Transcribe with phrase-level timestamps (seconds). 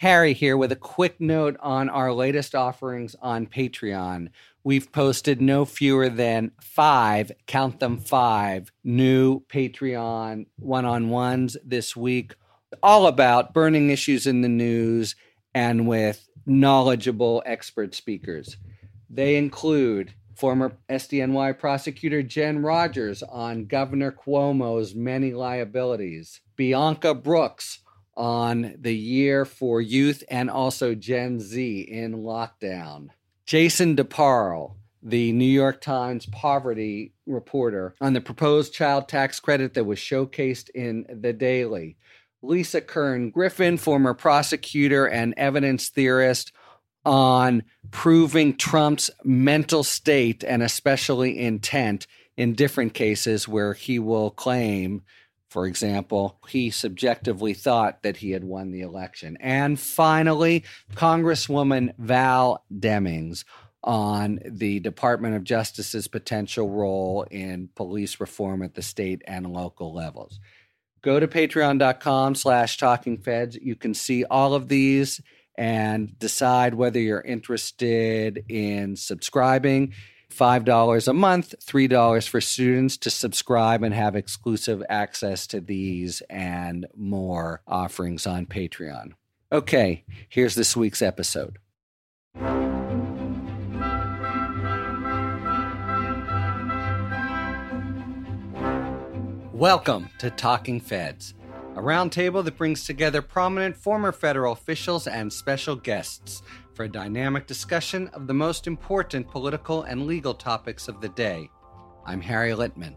[0.00, 4.30] Harry here with a quick note on our latest offerings on Patreon.
[4.64, 11.94] We've posted no fewer than five, count them five, new Patreon one on ones this
[11.94, 12.34] week,
[12.82, 15.16] all about burning issues in the news
[15.54, 18.56] and with knowledgeable expert speakers.
[19.10, 27.80] They include former SDNY prosecutor Jen Rogers on Governor Cuomo's many liabilities, Bianca Brooks
[28.20, 33.08] on the year for youth and also Gen Z in lockdown.
[33.46, 39.84] Jason DeParle, the New York Times poverty reporter, on the proposed child tax credit that
[39.84, 41.96] was showcased in The Daily.
[42.42, 46.52] Lisa Kern Griffin, former prosecutor and evidence theorist,
[47.06, 55.02] on proving Trump's mental state and especially intent in different cases where he will claim
[55.50, 59.36] for example, he subjectively thought that he had won the election.
[59.40, 60.64] And finally,
[60.94, 63.44] Congresswoman Val Demings
[63.82, 69.92] on the Department of Justice's potential role in police reform at the state and local
[69.92, 70.38] levels.
[71.02, 73.58] Go to patreon.com slash talkingfeds.
[73.60, 75.20] You can see all of these
[75.56, 79.94] and decide whether you're interested in subscribing.
[80.30, 86.86] $5 a month, $3 for students to subscribe and have exclusive access to these and
[86.96, 89.12] more offerings on Patreon.
[89.52, 91.58] Okay, here's this week's episode.
[99.52, 101.34] Welcome to Talking Feds,
[101.74, 106.42] a roundtable that brings together prominent former federal officials and special guests
[106.74, 111.48] for a dynamic discussion of the most important political and legal topics of the day.
[112.06, 112.94] I'm Harry Litman.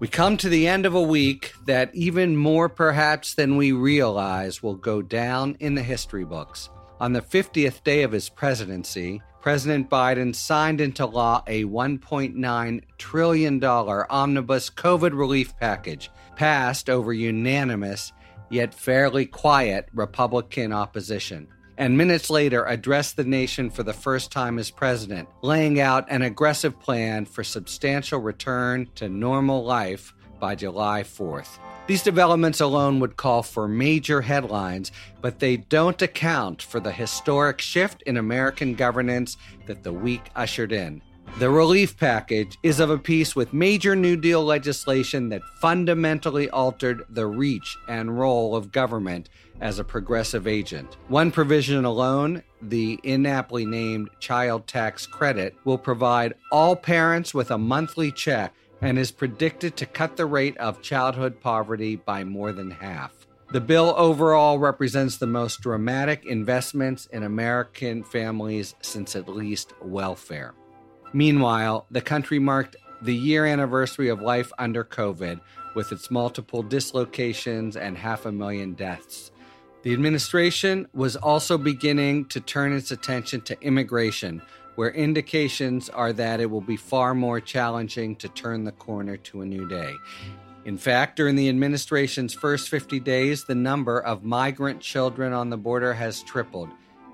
[0.00, 4.62] We come to the end of a week that, even more perhaps than we realize,
[4.62, 6.68] will go down in the history books.
[7.00, 13.64] On the 50th day of his presidency, President Biden signed into law a $1.9 trillion
[13.64, 18.12] omnibus COVID relief package, passed over unanimous
[18.50, 24.58] yet fairly quiet Republican opposition and minutes later addressed the nation for the first time
[24.58, 31.02] as president, laying out an aggressive plan for substantial return to normal life by July
[31.02, 31.58] 4th.
[31.86, 34.90] These developments alone would call for major headlines,
[35.20, 39.36] but they don't account for the historic shift in American governance
[39.66, 41.02] that the week ushered in.
[41.38, 47.04] The relief package is of a piece with major New Deal legislation that fundamentally altered
[47.10, 49.28] the reach and role of government
[49.60, 50.96] as a progressive agent.
[51.08, 57.58] One provision alone, the inaptly named child tax credit, will provide all parents with a
[57.58, 62.70] monthly check and is predicted to cut the rate of childhood poverty by more than
[62.70, 63.12] half.
[63.52, 70.54] The bill overall represents the most dramatic investments in American families since at least welfare.
[71.12, 75.40] Meanwhile, the country marked the year anniversary of life under COVID
[75.74, 79.30] with its multiple dislocations and half a million deaths.
[79.84, 84.40] The administration was also beginning to turn its attention to immigration,
[84.76, 89.42] where indications are that it will be far more challenging to turn the corner to
[89.42, 89.92] a new day.
[90.64, 95.58] In fact, during the administration's first 50 days, the number of migrant children on the
[95.58, 96.70] border has tripled,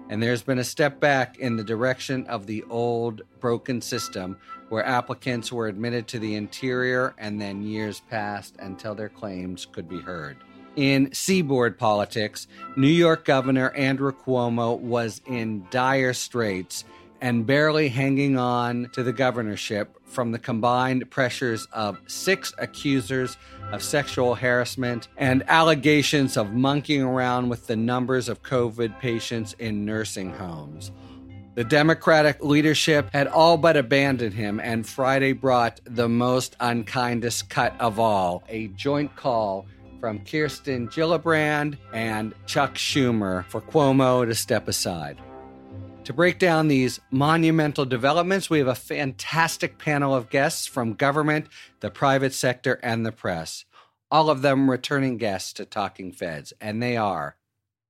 [0.09, 4.37] and there's been a step back in the direction of the old broken system
[4.69, 9.89] where applicants were admitted to the interior and then years passed until their claims could
[9.89, 10.37] be heard
[10.77, 16.85] in seaboard politics, New York Governor Andrew Cuomo was in dire straits
[17.21, 23.37] and barely hanging on to the governorship from the combined pressures of six accusers
[23.73, 29.85] of sexual harassment and allegations of monkeying around with the numbers of COVID patients in
[29.85, 30.91] nursing homes.
[31.57, 37.79] The Democratic leadership had all but abandoned him, and Friday brought the most unkindest cut
[37.81, 39.67] of all a joint call
[40.01, 45.19] from Kirsten Gillibrand and Chuck Schumer for Cuomo to step aside.
[46.05, 51.47] To break down these monumental developments, we have a fantastic panel of guests from government,
[51.81, 53.67] the private sector, and the press.
[54.11, 57.37] All of them returning guests to Talking Feds, and they are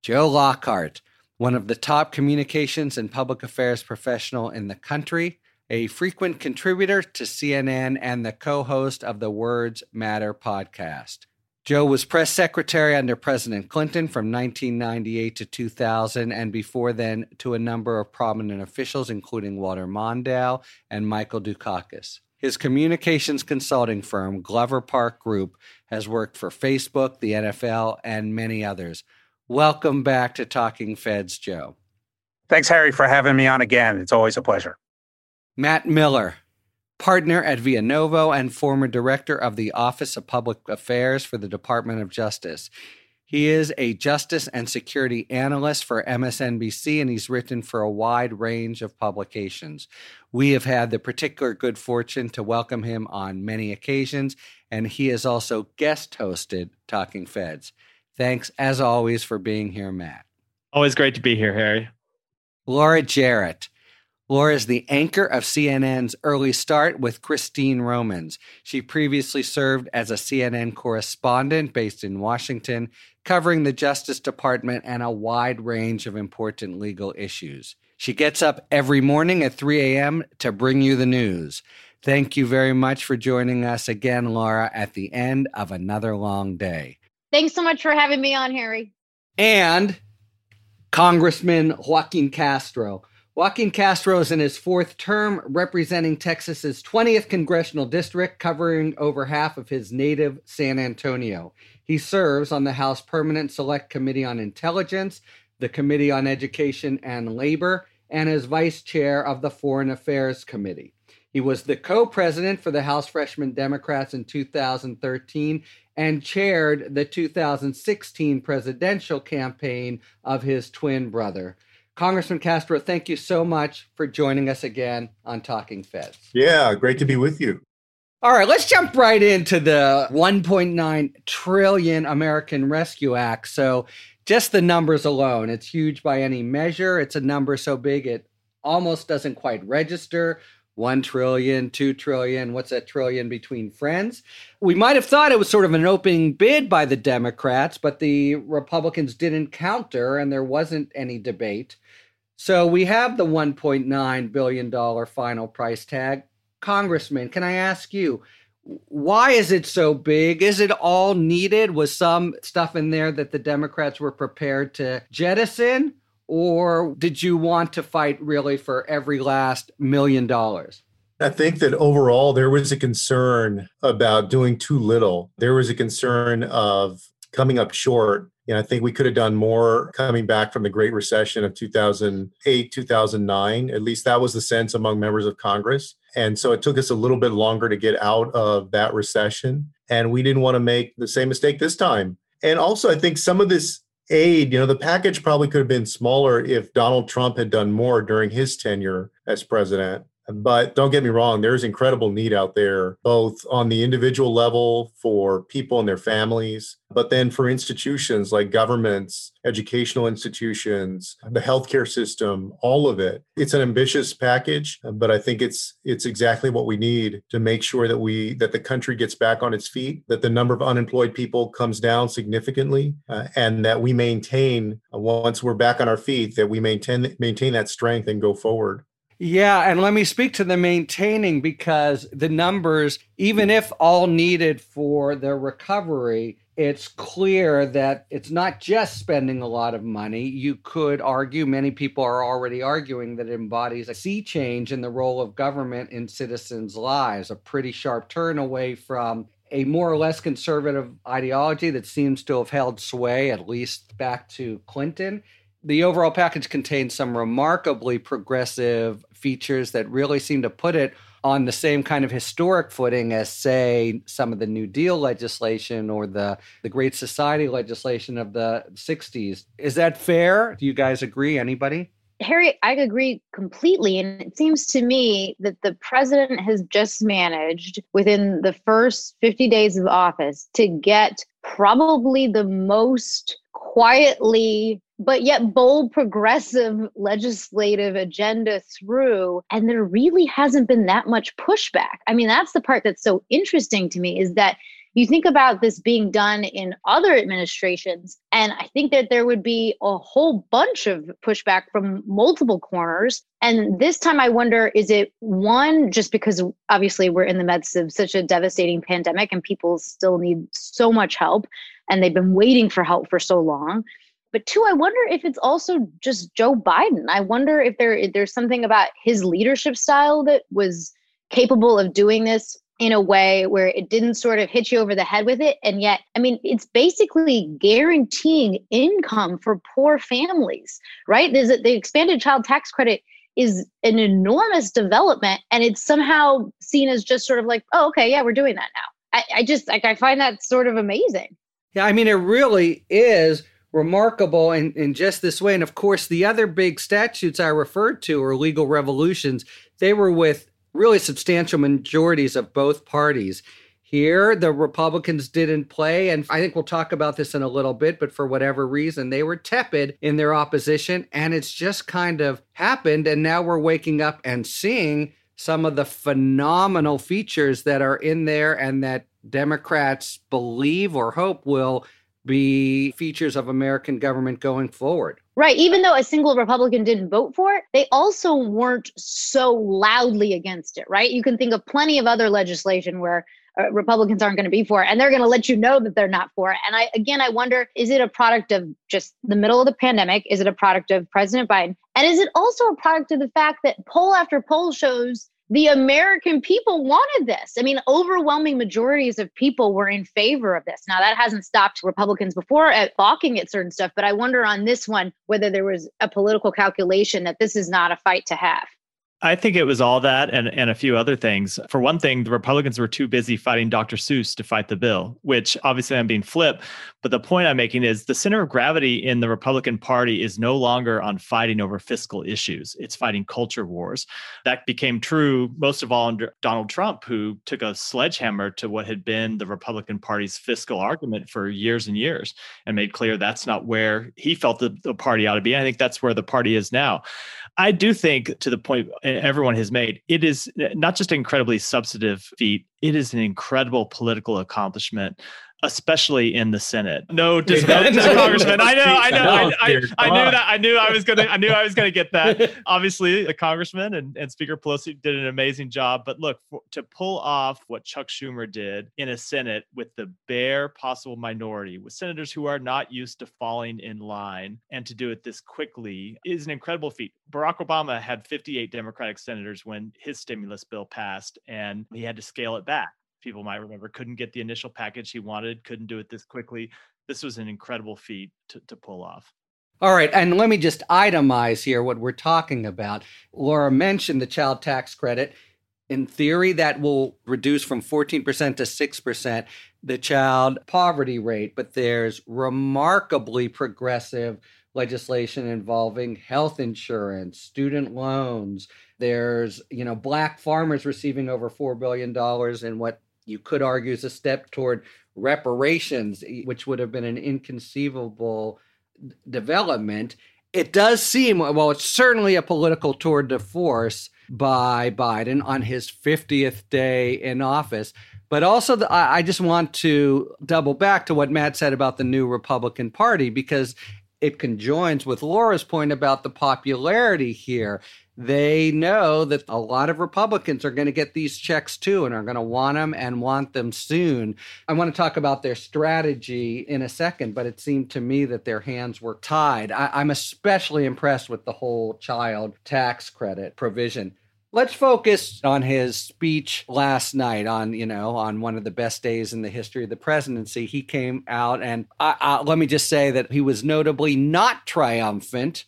[0.03, 1.01] Joe Lockhart,
[1.39, 5.39] one of the top communications and public affairs professional in the country,
[5.71, 11.21] a frequent contributor to CNN and the co-host of the Words Matter podcast.
[11.67, 17.55] Joe was press secretary under President Clinton from 1998 to 2000, and before then to
[17.55, 22.21] a number of prominent officials, including Walter Mondale and Michael Dukakis.
[22.39, 28.65] His communications consulting firm, Glover Park Group, has worked for Facebook, the NFL, and many
[28.65, 29.05] others.
[29.47, 31.77] Welcome back to Talking Feds, Joe.
[32.49, 33.99] Thanks, Harry, for having me on again.
[33.99, 34.79] It's always a pleasure.
[35.59, 36.37] Matt Miller,
[37.00, 42.02] partner at Novo and former director of the Office of Public Affairs for the Department
[42.02, 42.70] of Justice.
[43.25, 48.38] He is a justice and security analyst for MSNBC, and he's written for a wide
[48.38, 49.88] range of publications.
[50.31, 54.37] We have had the particular good fortune to welcome him on many occasions,
[54.70, 57.73] and he has also guest hosted Talking Feds.
[58.17, 60.26] Thanks, as always, for being here, Matt.
[60.73, 61.88] Always great to be here, Harry.
[62.67, 63.70] Laura Jarrett.
[64.31, 68.38] Laura is the anchor of CNN's Early Start with Christine Romans.
[68.62, 72.91] She previously served as a CNN correspondent based in Washington,
[73.25, 77.75] covering the Justice Department and a wide range of important legal issues.
[77.97, 80.23] She gets up every morning at 3 a.m.
[80.38, 81.65] to bring you the news.
[82.05, 86.56] Thank you very much for joining us again, Laura, at the end of another long
[86.56, 86.99] day.
[87.33, 88.93] Thanks so much for having me on, Harry.
[89.37, 89.99] And
[90.93, 93.03] Congressman Joaquin Castro.
[93.37, 99.56] Joaquin Castro is in his fourth term representing Texas's 20th congressional district, covering over half
[99.56, 101.53] of his native San Antonio.
[101.85, 105.21] He serves on the House Permanent Select Committee on Intelligence,
[105.61, 110.93] the Committee on Education and Labor, and as vice chair of the Foreign Affairs Committee.
[111.33, 115.62] He was the co president for the House Freshman Democrats in 2013
[115.97, 121.56] and chaired the 2016 presidential campaign of his twin brother.
[122.00, 126.17] Congressman Castro, thank you so much for joining us again on Talking Feds.
[126.32, 127.61] Yeah, great to be with you.
[128.23, 133.49] All right, let's jump right into the 1.9 trillion American Rescue Act.
[133.49, 133.85] So,
[134.25, 136.99] just the numbers alone, it's huge by any measure.
[136.99, 138.26] It's a number so big it
[138.64, 140.41] almost doesn't quite register.
[140.81, 144.23] 1 trillion, 2 trillion, what's a trillion between friends?
[144.61, 147.99] We might have thought it was sort of an opening bid by the Democrats, but
[147.99, 151.77] the Republicans didn't counter and there wasn't any debate.
[152.37, 156.23] So we have the $1.9 billion final price tag.
[156.61, 158.23] Congressman, can I ask you,
[158.62, 160.43] why is it so big?
[160.43, 161.73] Is it all needed?
[161.73, 165.94] Was some stuff in there that the Democrats were prepared to jettison?
[166.31, 170.85] Or did you want to fight really for every last million dollars?
[171.19, 175.32] I think that overall there was a concern about doing too little.
[175.38, 177.00] There was a concern of
[177.32, 180.71] coming up short and I think we could have done more coming back from the
[180.71, 183.71] Great Recession of 2008, 2009.
[183.71, 185.94] At least that was the sense among members of Congress.
[186.17, 189.71] And so it took us a little bit longer to get out of that recession.
[189.88, 192.19] And we didn't want to make the same mistake this time.
[192.43, 195.69] And also, I think some of this aid, you know, the package probably could have
[195.69, 200.05] been smaller if Donald Trump had done more during his tenure as president.
[200.32, 204.93] But don't get me wrong, there's incredible need out there, both on the individual level
[205.00, 211.88] for people and their families, but then for institutions like governments, educational institutions, the healthcare
[211.88, 213.23] system, all of it.
[213.37, 217.62] It's an ambitious package, but I think it's it's exactly what we need to make
[217.62, 220.62] sure that we that the country gets back on its feet, that the number of
[220.62, 225.88] unemployed people comes down significantly, uh, and that we maintain uh, once we're back on
[225.88, 228.85] our feet that we maintain maintain that strength and go forward.
[229.23, 234.63] Yeah, and let me speak to the maintaining because the numbers, even if all needed
[234.63, 240.23] for the recovery, it's clear that it's not just spending a lot of money.
[240.23, 244.81] You could argue, many people are already arguing that it embodies a sea change in
[244.81, 249.91] the role of government in citizens' lives, a pretty sharp turn away from a more
[249.91, 255.23] or less conservative ideology that seems to have held sway, at least back to Clinton
[255.62, 261.45] the overall package contains some remarkably progressive features that really seem to put it on
[261.45, 266.07] the same kind of historic footing as, say, some of the New Deal legislation or
[266.07, 269.45] the, the Great Society legislation of the 60s.
[269.59, 270.57] Is that fair?
[270.59, 271.39] Do you guys agree?
[271.39, 271.91] Anybody?
[272.21, 273.99] Harry, I agree completely.
[273.99, 279.49] And it seems to me that the president has just managed within the first 50
[279.49, 288.61] days of office to get probably the most quietly but yet bold progressive legislative agenda
[288.61, 291.97] through and there really hasn't been that much pushback.
[292.07, 294.59] I mean that's the part that's so interesting to me is that
[294.95, 299.42] you think about this being done in other administrations and i think that there would
[299.42, 303.23] be a whole bunch of pushback from multiple corners.
[303.40, 307.75] And this time i wonder is it one just because obviously we're in the midst
[307.76, 311.47] of such a devastating pandemic and people still need so much help
[311.88, 313.85] and they've been waiting for help for so long
[314.33, 317.07] but two, I wonder if it's also just Joe Biden.
[317.09, 320.93] I wonder if there if there's something about his leadership style that was
[321.31, 324.95] capable of doing this in a way where it didn't sort of hit you over
[324.95, 325.59] the head with it.
[325.63, 331.31] And yet, I mean, it's basically guaranteeing income for poor families, right?
[331.31, 333.03] There's a, the expanded child tax credit
[333.37, 338.11] is an enormous development and it's somehow seen as just sort of like, oh, okay,
[338.11, 339.19] yeah, we're doing that now.
[339.19, 341.37] I, I just like I find that sort of amazing.
[341.75, 345.55] Yeah, I mean, it really is remarkable in, in just this way.
[345.55, 349.45] And of course, the other big statutes I referred to are legal revolutions.
[349.79, 353.43] They were with really substantial majorities of both parties.
[353.83, 357.75] Here, the Republicans didn't play, and I think we'll talk about this in a little
[357.75, 362.21] bit, but for whatever reason, they were tepid in their opposition, and it's just kind
[362.21, 363.09] of happened.
[363.09, 368.27] And now we're waking up and seeing some of the phenomenal features that are in
[368.27, 371.85] there and that Democrats believe or hope will
[372.31, 375.21] be features of American government going forward.
[375.37, 375.57] Right.
[375.57, 380.79] Even though a single Republican didn't vote for it, they also weren't so loudly against
[380.79, 381.11] it, right?
[381.11, 383.27] You can think of plenty of other legislation where
[383.59, 385.81] uh, Republicans aren't going to be for it and they're going to let you know
[385.81, 386.59] that they're not for it.
[386.67, 389.75] And I, again, I wonder is it a product of just the middle of the
[389.75, 390.25] pandemic?
[390.31, 391.77] Is it a product of President Biden?
[391.97, 395.66] And is it also a product of the fact that poll after poll shows the
[395.66, 397.54] American people wanted this.
[397.59, 400.83] I mean, overwhelming majorities of people were in favor of this.
[400.88, 404.64] Now, that hasn't stopped Republicans before at balking at certain stuff, but I wonder on
[404.64, 408.37] this one whether there was a political calculation that this is not a fight to
[408.37, 408.66] have.
[409.23, 411.61] I think it was all that and, and a few other things.
[411.69, 413.97] For one thing, the Republicans were too busy fighting Dr.
[413.97, 416.62] Seuss to fight the bill, which obviously I'm being flip.
[417.03, 420.39] But the point I'm making is the center of gravity in the Republican Party is
[420.39, 424.07] no longer on fighting over fiscal issues, it's fighting culture wars.
[424.47, 428.87] That became true most of all under Donald Trump, who took a sledgehammer to what
[428.87, 432.35] had been the Republican Party's fiscal argument for years and years
[432.65, 435.57] and made clear that's not where he felt the, the party ought to be.
[435.57, 437.03] I think that's where the party is now.
[437.57, 441.16] I do think, to the point everyone has made, it is eh, not just an
[441.16, 445.21] incredibly substantive feat, it is an incredible political accomplishment
[445.63, 447.05] especially in the Senate.
[447.11, 448.61] No disrespect to Congressman.
[448.61, 450.45] I know, I know, I, I, I, knew that.
[450.47, 451.27] I knew I was gonna.
[451.29, 452.53] I knew I was gonna get that.
[452.67, 456.03] Obviously, the Congressman and, and Speaker Pelosi did an amazing job.
[456.05, 460.13] But look, for, to pull off what Chuck Schumer did in a Senate with the
[460.29, 464.95] bare possible minority, with senators who are not used to falling in line, and to
[464.95, 467.13] do it this quickly is an incredible feat.
[467.31, 472.23] Barack Obama had 58 Democratic senators when his stimulus bill passed, and he had to
[472.23, 472.70] scale it back
[473.21, 476.71] people might remember, couldn't get the initial package he wanted, couldn't do it this quickly.
[477.09, 479.33] This was an incredible feat to, to pull off.
[479.83, 483.03] All right, and let me just itemize here what we're talking about.
[483.33, 485.35] Laura mentioned the child tax credit.
[485.89, 489.47] In theory, that will reduce from 14% to 6%
[489.83, 494.39] the child poverty rate, but there's remarkably progressive
[494.75, 498.69] legislation involving health insurance, student loans.
[498.99, 502.17] There's, you know, black farmers receiving over $4 billion
[502.67, 504.85] in what you could argue is a step toward
[505.17, 508.59] reparations, which would have been an inconceivable
[509.29, 510.17] development.
[510.53, 515.91] It does seem, well, it's certainly a political tour de force by Biden on his
[515.91, 517.93] 50th day in office.
[518.29, 522.05] But also, the, I just want to double back to what Matt said about the
[522.05, 523.75] new Republican Party because
[524.21, 527.81] it conjoins with Laura's point about the popularity here
[528.21, 532.15] they know that a lot of Republicans are going to get these checks too and
[532.15, 534.37] are going to want them and want them soon.
[534.69, 538.27] I want to talk about their strategy in a second, but it seemed to me
[538.27, 539.73] that their hands were tied.
[539.73, 544.17] I, am especially impressed with the whole child tax credit provision.
[544.52, 549.00] Let's focus on his speech last night on, you know, on one of the best
[549.00, 550.66] days in the history of the presidency.
[550.66, 554.66] He came out and I, I, let me just say that he was notably not
[554.66, 555.66] triumphant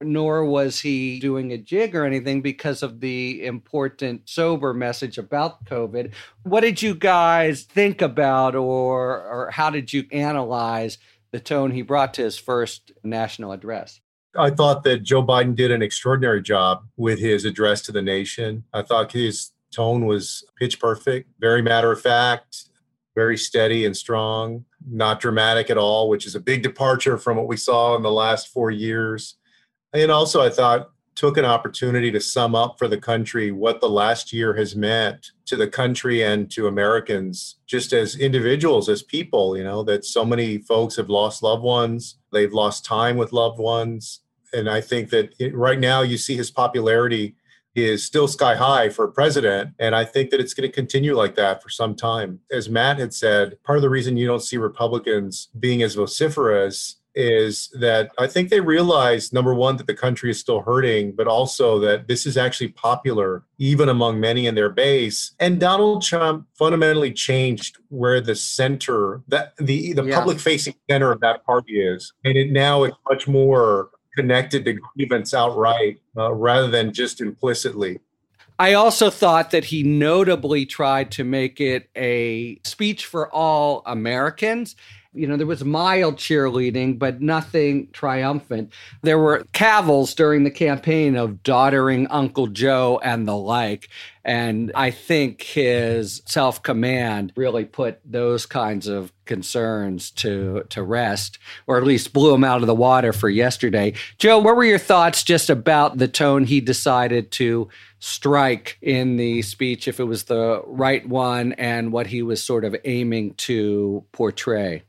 [0.00, 5.64] nor was he doing a jig or anything because of the important sober message about
[5.64, 6.12] COVID.
[6.42, 10.98] What did you guys think about, or, or how did you analyze
[11.32, 14.00] the tone he brought to his first national address?
[14.36, 18.64] I thought that Joe Biden did an extraordinary job with his address to the nation.
[18.72, 22.68] I thought his tone was pitch perfect, very matter of fact,
[23.14, 27.48] very steady and strong, not dramatic at all, which is a big departure from what
[27.48, 29.36] we saw in the last four years.
[29.92, 33.88] And also, I thought took an opportunity to sum up for the country what the
[33.88, 39.56] last year has meant to the country and to Americans, just as individuals, as people,
[39.56, 43.58] you know, that so many folks have lost loved ones, they've lost time with loved
[43.58, 44.20] ones.
[44.54, 47.34] And I think that it, right now you see his popularity
[47.74, 49.72] is still sky high for a president.
[49.78, 52.40] And I think that it's going to continue like that for some time.
[52.52, 56.96] As Matt had said, part of the reason you don't see Republicans being as vociferous
[57.16, 61.28] is that I think they realize number one, that the country is still hurting, but
[61.28, 65.32] also that this is actually popular even among many in their base.
[65.38, 70.16] And Donald Trump fundamentally changed where the center, that the the yeah.
[70.16, 72.12] public facing center of that party is.
[72.24, 78.00] And it now is much more connected to grievance outright uh, rather than just implicitly.
[78.58, 84.76] I also thought that he notably tried to make it a speech for all Americans.
[85.12, 88.72] You know, there was mild cheerleading, but nothing triumphant.
[89.02, 93.88] There were cavils during the campaign of doddering Uncle Joe and the like.
[94.24, 101.38] And I think his self command really put those kinds of concerns to, to rest,
[101.66, 103.92] or at least blew him out of the water for yesterday.
[104.18, 109.42] Joe, what were your thoughts just about the tone he decided to strike in the
[109.42, 114.04] speech, if it was the right one, and what he was sort of aiming to
[114.12, 114.82] portray?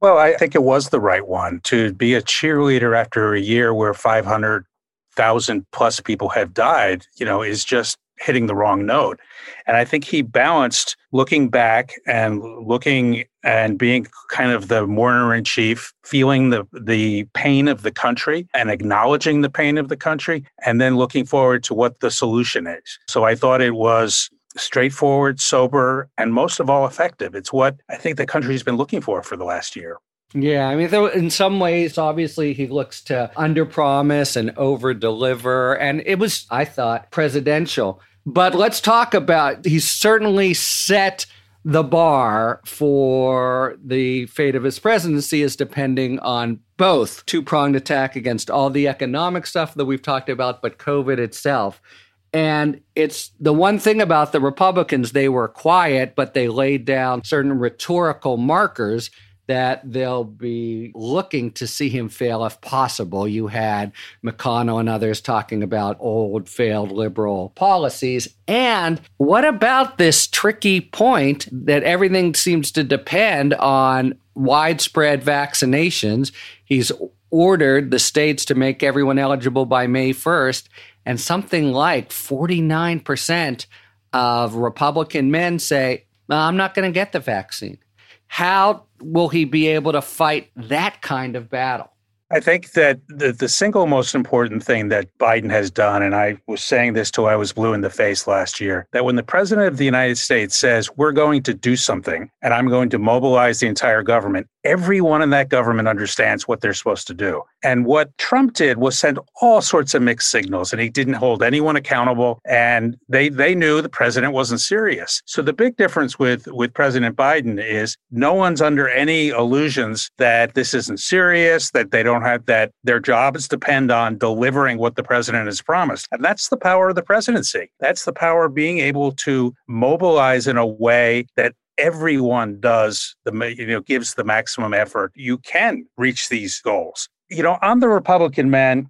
[0.00, 3.72] Well, I think it was the right one to be a cheerleader after a year
[3.72, 9.20] where 500,000 plus people have died, you know, is just hitting the wrong note.
[9.66, 15.34] And I think he balanced looking back and looking and being kind of the mourner
[15.34, 19.96] in chief, feeling the the pain of the country and acknowledging the pain of the
[19.96, 22.98] country, and then looking forward to what the solution is.
[23.08, 27.34] So I thought it was straightforward, sober, and most of all effective.
[27.34, 29.98] It's what I think the country's been looking for for the last year.
[30.34, 36.18] Yeah, I mean, in some ways, obviously, he looks to underpromise and overdeliver, and it
[36.18, 38.00] was, I thought, presidential.
[38.26, 39.64] But let's talk about.
[39.64, 41.26] He's certainly set
[41.64, 48.16] the bar for the fate of his presidency is depending on both two pronged attack
[48.16, 51.80] against all the economic stuff that we've talked about, but COVID itself.
[52.34, 57.22] And it's the one thing about the Republicans, they were quiet, but they laid down
[57.24, 59.10] certain rhetorical markers
[59.46, 63.28] that they'll be looking to see him fail if possible.
[63.28, 63.92] You had
[64.24, 68.28] McConnell and others talking about old, failed liberal policies.
[68.48, 76.32] And what about this tricky point that everything seems to depend on widespread vaccinations?
[76.64, 76.90] He's
[77.30, 80.68] ordered the states to make everyone eligible by May 1st,
[81.04, 83.66] and something like 49%
[84.12, 87.78] of Republican men say, I'm not going to get the vaccine.
[88.26, 91.90] How will he be able to fight that kind of battle?
[92.30, 96.38] I think that the, the single most important thing that Biden has done, and I
[96.48, 99.22] was saying this till I was blue in the face last year, that when the
[99.22, 102.98] president of the United States says, we're going to do something and I'm going to
[102.98, 107.42] mobilize the entire government, everyone in that government understands what they're supposed to do.
[107.62, 111.42] And what Trump did was send all sorts of mixed signals, and he didn't hold
[111.42, 112.40] anyone accountable.
[112.44, 115.22] And they they knew the president wasn't serious.
[115.26, 120.54] So the big difference with with President Biden is no one's under any illusions that
[120.54, 125.02] this isn't serious, that they don't have that their jobs depend on delivering what the
[125.02, 126.08] president has promised.
[126.12, 127.70] And that's the power of the presidency.
[127.80, 133.54] That's the power of being able to mobilize in a way that everyone does the
[133.56, 137.88] you know gives the maximum effort you can reach these goals you know on the
[137.88, 138.88] republican man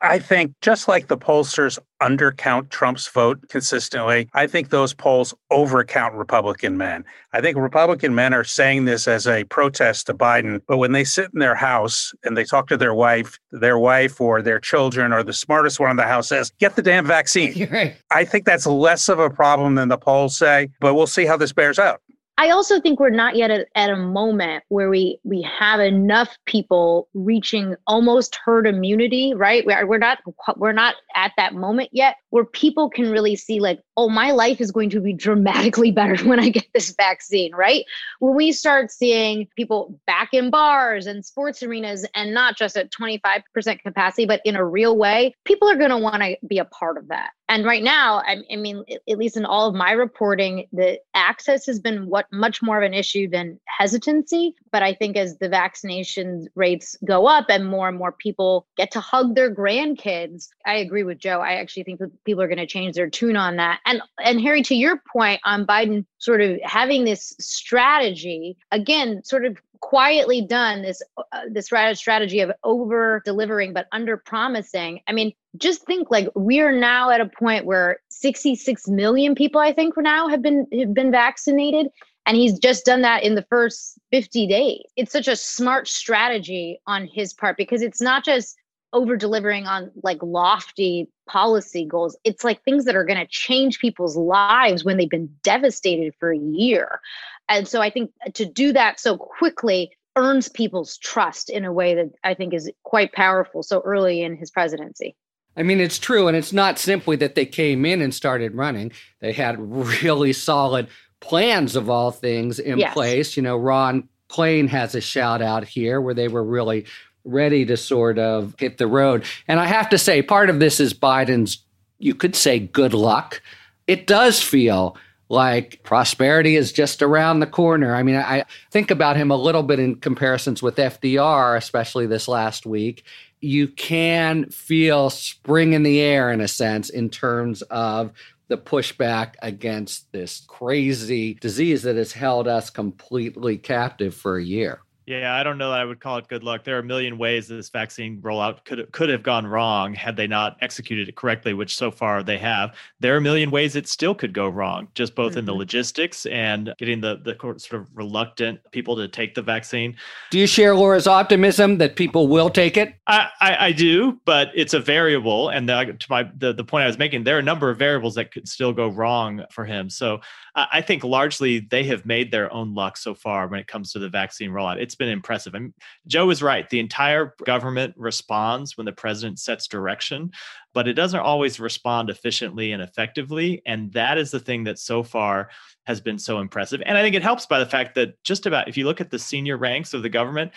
[0.00, 6.16] I think just like the pollsters undercount Trump's vote consistently, I think those polls overcount
[6.16, 7.04] Republican men.
[7.32, 11.04] I think Republican men are saying this as a protest to Biden, but when they
[11.04, 15.12] sit in their house and they talk to their wife, their wife or their children
[15.12, 17.96] or the smartest one in the house says, "Get the damn vaccine." Right.
[18.10, 21.38] I think that's less of a problem than the polls say, but we'll see how
[21.38, 22.02] this bears out.
[22.38, 26.38] I also think we're not yet at, at, a moment where we we have enough
[26.46, 29.64] people reaching almost herd immunity, right?
[29.66, 30.18] We're, we're not
[30.56, 34.60] we're not at that moment yet where people can really see like, oh, my life
[34.60, 37.84] is going to be dramatically better when I get this vaccine, right?
[38.20, 42.90] When we start seeing people back in bars and sports arenas and not just at
[42.90, 43.42] 25%
[43.82, 46.96] capacity, but in a real way, people are going to want to be a part
[46.96, 47.32] of that.
[47.52, 51.66] And right now, I, I mean, at least in all of my reporting, the access
[51.66, 54.54] has been what much more of an issue than hesitancy.
[54.70, 58.90] But I think as the vaccination rates go up and more and more people get
[58.92, 61.40] to hug their grandkids, I agree with Joe.
[61.40, 63.80] I actually think people are going to change their tune on that.
[63.84, 69.44] And and Harry, to your point on Biden sort of having this strategy again, sort
[69.44, 75.32] of quietly done this uh, this strategy of over delivering but under promising i mean
[75.58, 79.92] just think like we are now at a point where 66 million people i think
[79.92, 81.88] for now have been have been vaccinated
[82.26, 84.82] and he's just done that in the first 50 days.
[84.96, 88.56] It's such a smart strategy on his part because it's not just
[88.92, 92.16] over delivering on like lofty policy goals.
[92.24, 96.32] It's like things that are going to change people's lives when they've been devastated for
[96.32, 97.00] a year.
[97.48, 101.94] And so I think to do that so quickly earns people's trust in a way
[101.94, 105.16] that I think is quite powerful so early in his presidency.
[105.56, 106.28] I mean, it's true.
[106.28, 110.88] And it's not simply that they came in and started running, they had really solid
[111.20, 112.92] plans of all things in yes.
[112.92, 113.36] place.
[113.36, 116.86] You know, Ron Klain has a shout out here where they were really
[117.24, 119.24] ready to sort of hit the road.
[119.46, 121.64] And I have to say, part of this is Biden's,
[121.98, 123.42] you could say, good luck.
[123.86, 124.96] It does feel
[125.28, 127.94] like prosperity is just around the corner.
[127.94, 132.28] I mean, I think about him a little bit in comparisons with FDR, especially this
[132.28, 133.04] last week.
[133.40, 138.12] You can feel spring in the air in a sense in terms of
[138.48, 144.82] the pushback against this crazy disease that has held us completely captive for a year.
[145.06, 146.62] Yeah, I don't know that I would call it good luck.
[146.62, 150.28] There are a million ways this vaccine rollout could could have gone wrong had they
[150.28, 152.76] not executed it correctly, which so far they have.
[153.00, 155.40] There are a million ways it still could go wrong, just both mm-hmm.
[155.40, 155.58] in the mm-hmm.
[155.58, 159.96] logistics and getting the the sort of reluctant people to take the vaccine.
[160.30, 162.94] Do you share Laura's optimism that people will take it?
[163.08, 166.84] I, I, I do, but it's a variable, and the, to my the, the point
[166.84, 169.64] I was making, there are a number of variables that could still go wrong for
[169.64, 169.90] him.
[169.90, 170.20] So
[170.54, 173.98] I think largely they have made their own luck so far when it comes to
[173.98, 174.76] the vaccine rollout.
[174.76, 175.52] It's been impressive.
[175.52, 175.74] Mean,
[176.06, 176.68] Joe is right.
[176.68, 180.30] The entire government responds when the president sets direction,
[180.74, 183.62] but it doesn't always respond efficiently and effectively.
[183.66, 185.50] And that is the thing that so far
[185.86, 186.82] has been so impressive.
[186.86, 189.10] And I think it helps by the fact that just about, if you look at
[189.10, 190.52] the senior ranks of the government,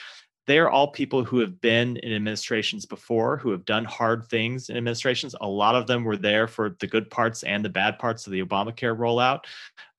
[0.48, 4.69] they are all people who have been in administrations before, who have done hard things
[4.69, 5.36] in administrations.
[5.41, 8.32] A lot of them were there for the good parts and the bad parts of
[8.32, 9.45] the Obamacare rollout.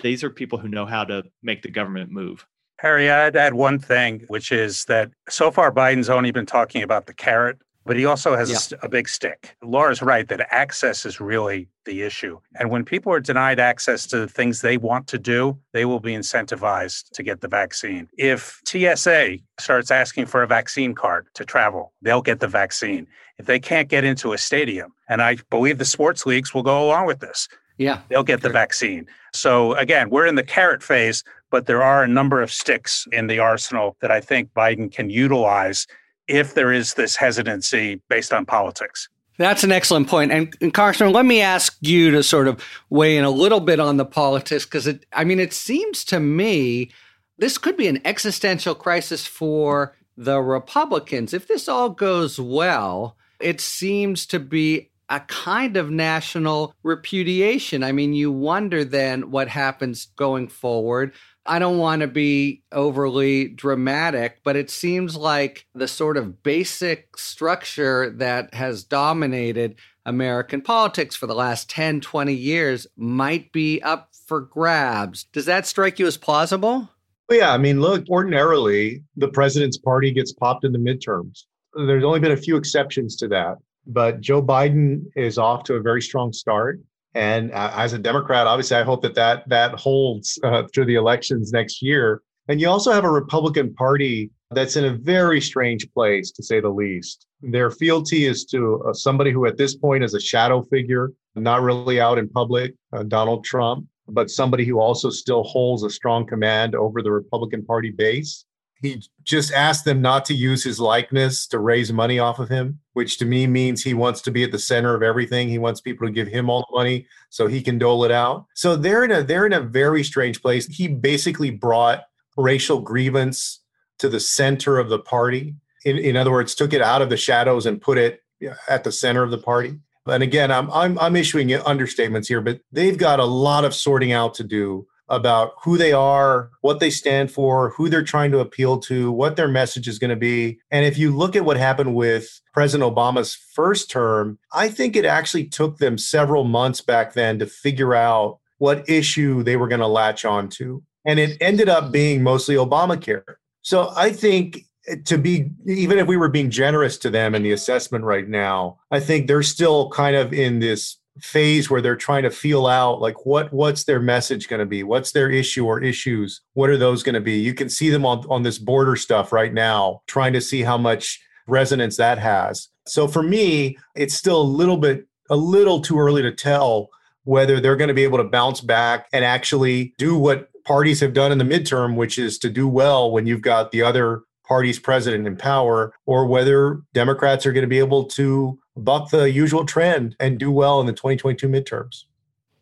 [0.01, 2.47] These are people who know how to make the government move.
[2.79, 7.07] Harry, I'd add one thing, which is that so far Biden's only been talking about
[7.07, 8.79] the carrot but he also has yeah.
[8.83, 9.57] a, a, big stick.
[9.63, 12.39] Laura's right that access is really the issue.
[12.59, 16.01] And when people are denied access to the things they want to do, they will
[16.01, 18.09] be incentivized to get the vaccine.
[18.19, 23.07] If TSA starts asking for a vaccine card to travel, they'll get the vaccine.
[23.39, 26.85] If they can't get into a stadium, and I believe the sports leagues will go
[26.85, 28.49] along with this, yeah, they'll get sure.
[28.49, 29.07] the vaccine.
[29.33, 33.27] So again, we're in the carrot phase, but there are a number of sticks in
[33.27, 35.87] the arsenal that I think Biden can utilize
[36.29, 39.09] if there is this hesitancy based on politics.
[39.39, 40.33] That's an excellent point.
[40.33, 43.81] And, and Congressman, let me ask you to sort of weigh in a little bit
[43.81, 46.91] on the politics because it, I mean, it seems to me
[47.39, 51.35] this could be an existential crisis for the Republicans.
[51.35, 57.85] If this all goes well, it seems to be a kind of national repudiation.
[57.85, 61.13] I mean, you wonder then what happens going forward.
[61.49, 67.17] I don't want to be overly dramatic, but it seems like the sort of basic
[67.17, 74.11] structure that has dominated American politics for the last 10, 20 years might be up
[74.27, 75.25] for grabs.
[75.33, 76.91] Does that strike you as plausible?
[77.29, 81.45] Well, yeah, I mean, look, ordinarily the president's party gets popped in the midterms.
[81.75, 83.57] There's only been a few exceptions to that,
[83.87, 86.81] but Joe Biden is off to a very strong start.
[87.17, 90.97] And uh, as a Democrat, obviously, I hope that that, that holds uh, through the
[90.97, 92.21] elections next year.
[92.49, 96.61] And you also have a Republican Party that's in a very strange place, to say
[96.61, 97.27] the least.
[97.41, 101.63] Their fealty is to uh, somebody who, at this point, is a shadow figure, not
[101.63, 106.27] really out in public, uh, Donald Trump, but somebody who also still holds a strong
[106.27, 108.45] command over the Republican Party base.
[108.83, 112.81] He just asked them not to use his likeness to raise money off of him,
[112.93, 115.49] which to me means he wants to be at the center of everything.
[115.49, 118.47] He wants people to give him all the money so he can dole it out.
[118.55, 120.67] So they're in a they're in a very strange place.
[120.67, 122.05] He basically brought
[122.37, 123.61] racial grievance
[123.99, 125.55] to the center of the party.
[125.85, 128.21] In, in other words, took it out of the shadows and put it
[128.69, 129.79] at the center of the party.
[130.07, 134.13] And again, I'm I'm I'm issuing understatements here, but they've got a lot of sorting
[134.13, 138.41] out to do about who they are, what they stand for, who they're trying to
[138.41, 140.59] appeal to, what their message is going to be.
[140.71, 145.05] And if you look at what happened with President Obama's first term, I think it
[145.05, 149.81] actually took them several months back then to figure out what issue they were going
[149.81, 150.83] to latch on to.
[151.05, 153.23] And it ended up being mostly Obamacare.
[153.63, 154.61] So I think
[155.05, 158.79] to be even if we were being generous to them in the assessment right now,
[158.91, 163.01] I think they're still kind of in this phase where they're trying to feel out
[163.01, 164.83] like what what's their message going to be?
[164.83, 166.41] What's their issue or issues?
[166.55, 167.39] What are those going to be?
[167.39, 170.79] You can see them on, on this border stuff right now trying to see how
[170.79, 172.69] much resonance that has.
[172.87, 176.89] So for me it's still a little bit a little too early to tell
[177.25, 181.13] whether they're going to be able to bounce back and actually do what parties have
[181.13, 184.79] done in the midterm which is to do well when you've got the other party's
[184.79, 189.65] president in power or whether democrats are going to be able to buck the usual
[189.65, 192.05] trend and do well in the 2022 midterms.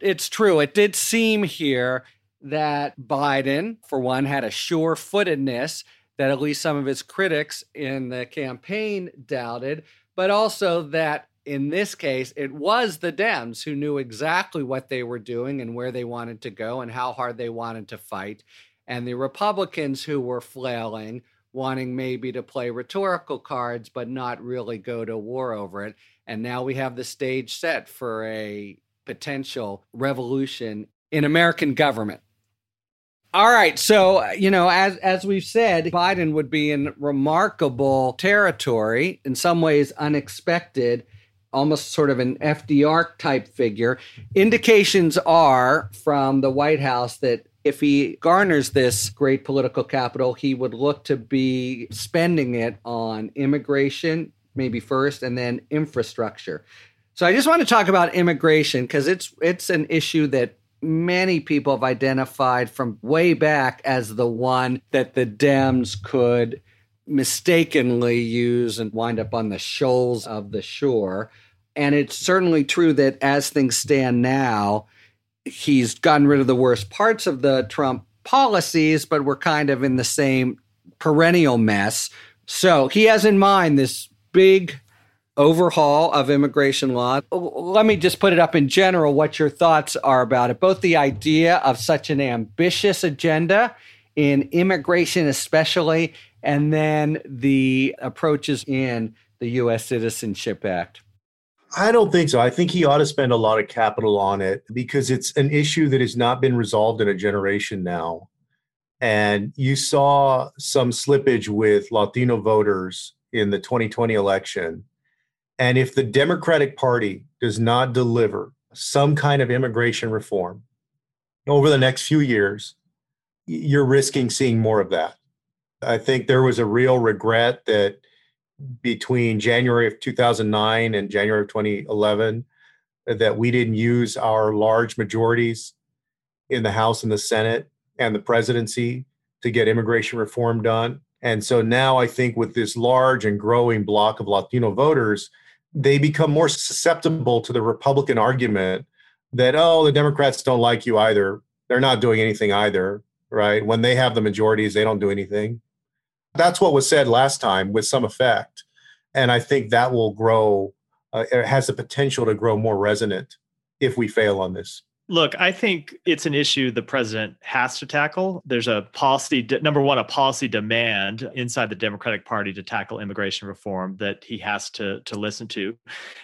[0.00, 0.60] It's true.
[0.60, 2.04] It did seem here
[2.42, 5.84] that Biden, for one, had a sure footedness
[6.18, 11.68] that at least some of his critics in the campaign doubted, but also that in
[11.68, 15.92] this case, it was the Dems who knew exactly what they were doing and where
[15.92, 18.42] they wanted to go and how hard they wanted to fight.
[18.86, 21.22] And the Republicans who were flailing,
[21.54, 25.94] wanting maybe to play rhetorical cards, but not really go to war over it.
[26.26, 32.20] And now we have the stage set for a potential revolution in American government.
[33.32, 38.12] All right, so uh, you know, as as we've said, Biden would be in remarkable
[38.12, 41.04] territory, in some ways unexpected,
[41.52, 43.98] almost sort of an FDR type figure.
[44.36, 50.54] Indications are from the White House that if he garners this great political capital, he
[50.54, 56.64] would look to be spending it on immigration, maybe first, and then infrastructure.
[57.14, 61.40] So I just want to talk about immigration because it's it's an issue that many
[61.40, 66.60] people have identified from way back as the one that the Dems could
[67.06, 71.30] mistakenly use and wind up on the shoals of the shore.
[71.76, 74.86] And it's certainly true that as things stand now,
[75.44, 79.82] he's gotten rid of the worst parts of the Trump policies, but we're kind of
[79.82, 80.58] in the same
[80.98, 82.10] perennial mess.
[82.46, 84.80] So he has in mind this big
[85.36, 87.20] overhaul of immigration law.
[87.30, 90.60] Let me just put it up in general what your thoughts are about it.
[90.60, 93.74] Both the idea of such an ambitious agenda
[94.16, 99.84] in immigration, especially, and then the approaches in the U.S.
[99.84, 101.00] Citizenship Act.
[101.76, 102.40] I don't think so.
[102.40, 105.50] I think he ought to spend a lot of capital on it because it's an
[105.50, 108.28] issue that has not been resolved in a generation now.
[109.00, 114.84] And you saw some slippage with Latino voters in the 2020 election
[115.58, 120.64] and if the Democratic Party does not deliver some kind of immigration reform
[121.46, 122.74] over the next few years,
[123.46, 125.16] you're risking seeing more of that.
[125.82, 127.98] I think there was a real regret that
[128.82, 132.44] between January of 2009 and January of 2011
[133.06, 135.74] that we didn't use our large majorities
[136.48, 139.04] in the House and the Senate and the presidency
[139.42, 141.00] to get immigration reform done.
[141.20, 145.30] And so now I think with this large and growing block of Latino voters,
[145.72, 148.86] they become more susceptible to the Republican argument
[149.32, 151.42] that, oh, the Democrats don't like you either.
[151.68, 153.64] They're not doing anything either, right?
[153.64, 155.60] When they have the majorities, they don't do anything.
[156.34, 158.64] That's what was said last time with some effect.
[159.14, 160.74] And I think that will grow,
[161.12, 163.36] uh, it has the potential to grow more resonant
[163.80, 164.82] if we fail on this.
[165.06, 168.42] Look, I think it's an issue the president has to tackle.
[168.46, 173.00] There's a policy, de- number one, a policy demand inside the Democratic Party to tackle
[173.00, 175.76] immigration reform that he has to, to listen to.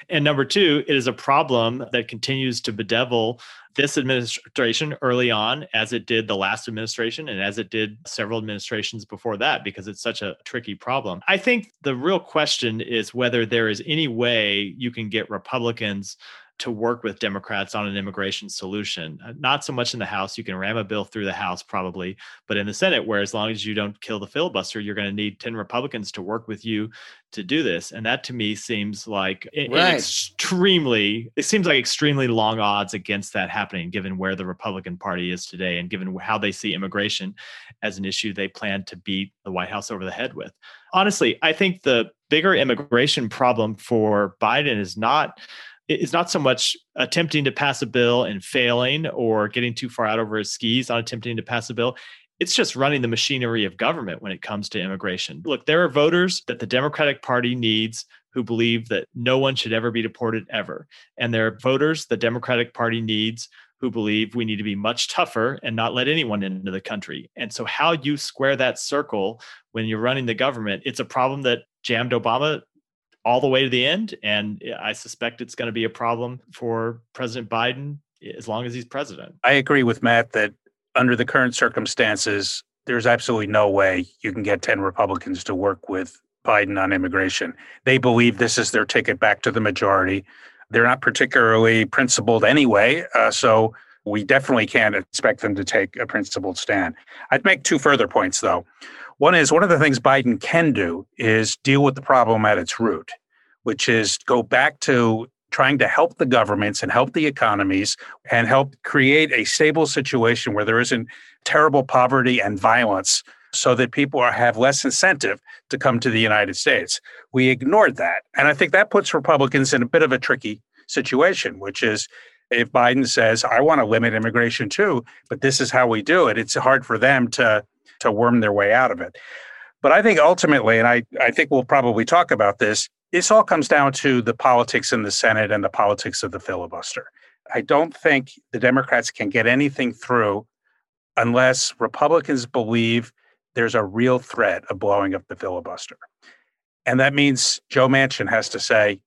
[0.09, 3.43] And number two, it is a problem that continues to bedevil
[3.75, 8.39] this administration early on, as it did the last administration and as it did several
[8.39, 11.21] administrations before that, because it's such a tricky problem.
[11.29, 16.17] I think the real question is whether there is any way you can get Republicans
[16.61, 19.19] to work with Democrats on an immigration solution.
[19.25, 21.63] Uh, not so much in the House, you can ram a bill through the House
[21.63, 24.95] probably, but in the Senate, where as long as you don't kill the filibuster, you're
[24.95, 26.91] going to need 10 Republicans to work with you
[27.33, 27.93] to do this.
[27.93, 29.95] And that to me seems like right.
[29.95, 35.31] extremely, it seems like extremely long odds against that happening, given where the Republican Party
[35.31, 37.35] is today and given how they see immigration
[37.83, 40.53] as an issue they plan to beat the White House over the head with.
[40.93, 45.39] Honestly, I think the bigger immigration problem for Biden is not
[45.99, 50.07] is not so much attempting to pass a bill and failing or getting too far
[50.07, 51.97] out over his skis on attempting to pass a bill.
[52.39, 55.43] It's just running the machinery of government when it comes to immigration.
[55.45, 59.73] Look, there are voters that the Democratic Party needs who believe that no one should
[59.73, 60.87] ever be deported ever.
[61.19, 63.49] And there are voters the Democratic Party needs
[63.81, 67.31] who believe we need to be much tougher and not let anyone into the country.
[67.37, 69.41] And so, how you square that circle
[69.73, 72.61] when you're running the government, it's a problem that jammed Obama
[73.25, 74.15] all the way to the end.
[74.23, 77.99] And I suspect it's going to be a problem for President Biden
[78.37, 79.35] as long as he's president.
[79.45, 80.53] I agree with Matt that
[80.95, 85.89] under the current circumstances, there's absolutely no way you can get 10 Republicans to work
[85.89, 87.55] with Biden on immigration.
[87.85, 90.25] They believe this is their ticket back to the majority.
[90.71, 93.05] They're not particularly principled anyway.
[93.15, 96.95] Uh, so we definitely can't expect them to take a principled stand.
[97.31, 98.65] I'd make two further points, though.
[99.21, 102.57] One is one of the things Biden can do is deal with the problem at
[102.57, 103.13] its root,
[103.65, 107.99] which is go back to trying to help the governments and help the economies
[108.31, 111.07] and help create a stable situation where there isn't
[111.45, 116.19] terrible poverty and violence so that people are, have less incentive to come to the
[116.19, 116.99] United States.
[117.31, 118.23] We ignored that.
[118.39, 122.09] And I think that puts Republicans in a bit of a tricky situation, which is
[122.51, 126.29] if Biden says, I want to limit immigration too, but this is how we do
[126.29, 127.63] it, it's hard for them to
[128.01, 129.17] to worm their way out of it.
[129.83, 133.43] But I think ultimately, and I, I think we'll probably talk about this, this all
[133.43, 137.07] comes down to the politics in the Senate and the politics of the filibuster.
[137.53, 140.47] I don't think the Democrats can get anything through
[141.17, 143.13] unless Republicans believe
[143.55, 145.97] there's a real threat of blowing up the filibuster.
[146.87, 149.01] And that means Joe Manchin has to say,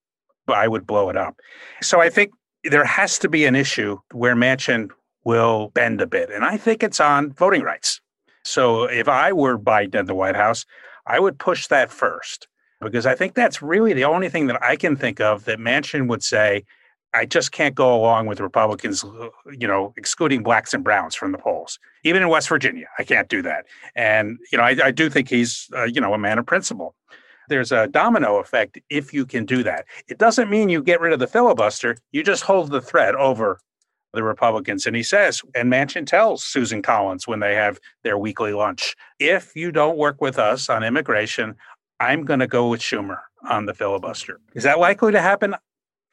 [0.48, 1.40] I would blow it up.
[1.82, 2.32] So I think
[2.64, 4.90] there has to be an issue where Manchin
[5.24, 6.30] will bend a bit.
[6.30, 8.02] And I think it's on voting rights.
[8.44, 10.66] So if I were Biden the White House,
[11.06, 12.48] I would push that first
[12.82, 16.08] because I think that's really the only thing that I can think of that Manchin
[16.08, 16.66] would say,
[17.16, 19.06] I just can't go along with Republicans,
[19.52, 21.78] you know, excluding blacks and browns from the polls.
[22.04, 23.66] Even in West Virginia, I can't do that.
[23.96, 26.96] And, you know, I, I do think he's, uh, you know, a man of principle.
[27.50, 29.86] There's a domino effect if you can do that.
[30.08, 31.98] It doesn't mean you get rid of the filibuster.
[32.12, 33.60] You just hold the threat over
[34.14, 34.86] the Republicans.
[34.86, 39.56] And he says, and Manchin tells Susan Collins when they have their weekly lunch, if
[39.56, 41.56] you don't work with us on immigration,
[42.00, 44.40] I'm going to go with Schumer on the filibuster.
[44.54, 45.56] Is that likely to happen?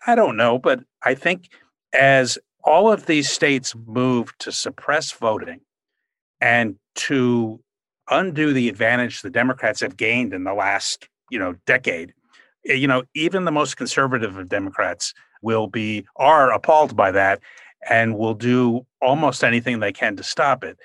[0.06, 1.48] I don't know, but I think
[1.92, 5.60] as all of these states move to suppress voting
[6.40, 7.60] and to
[8.10, 12.14] undo the advantage the Democrats have gained in the last, you know, decade,
[12.66, 17.40] eh, you know, even the most conservative of Democrats will be are appalled by that
[17.88, 20.78] and will do almost anything they can to stop it.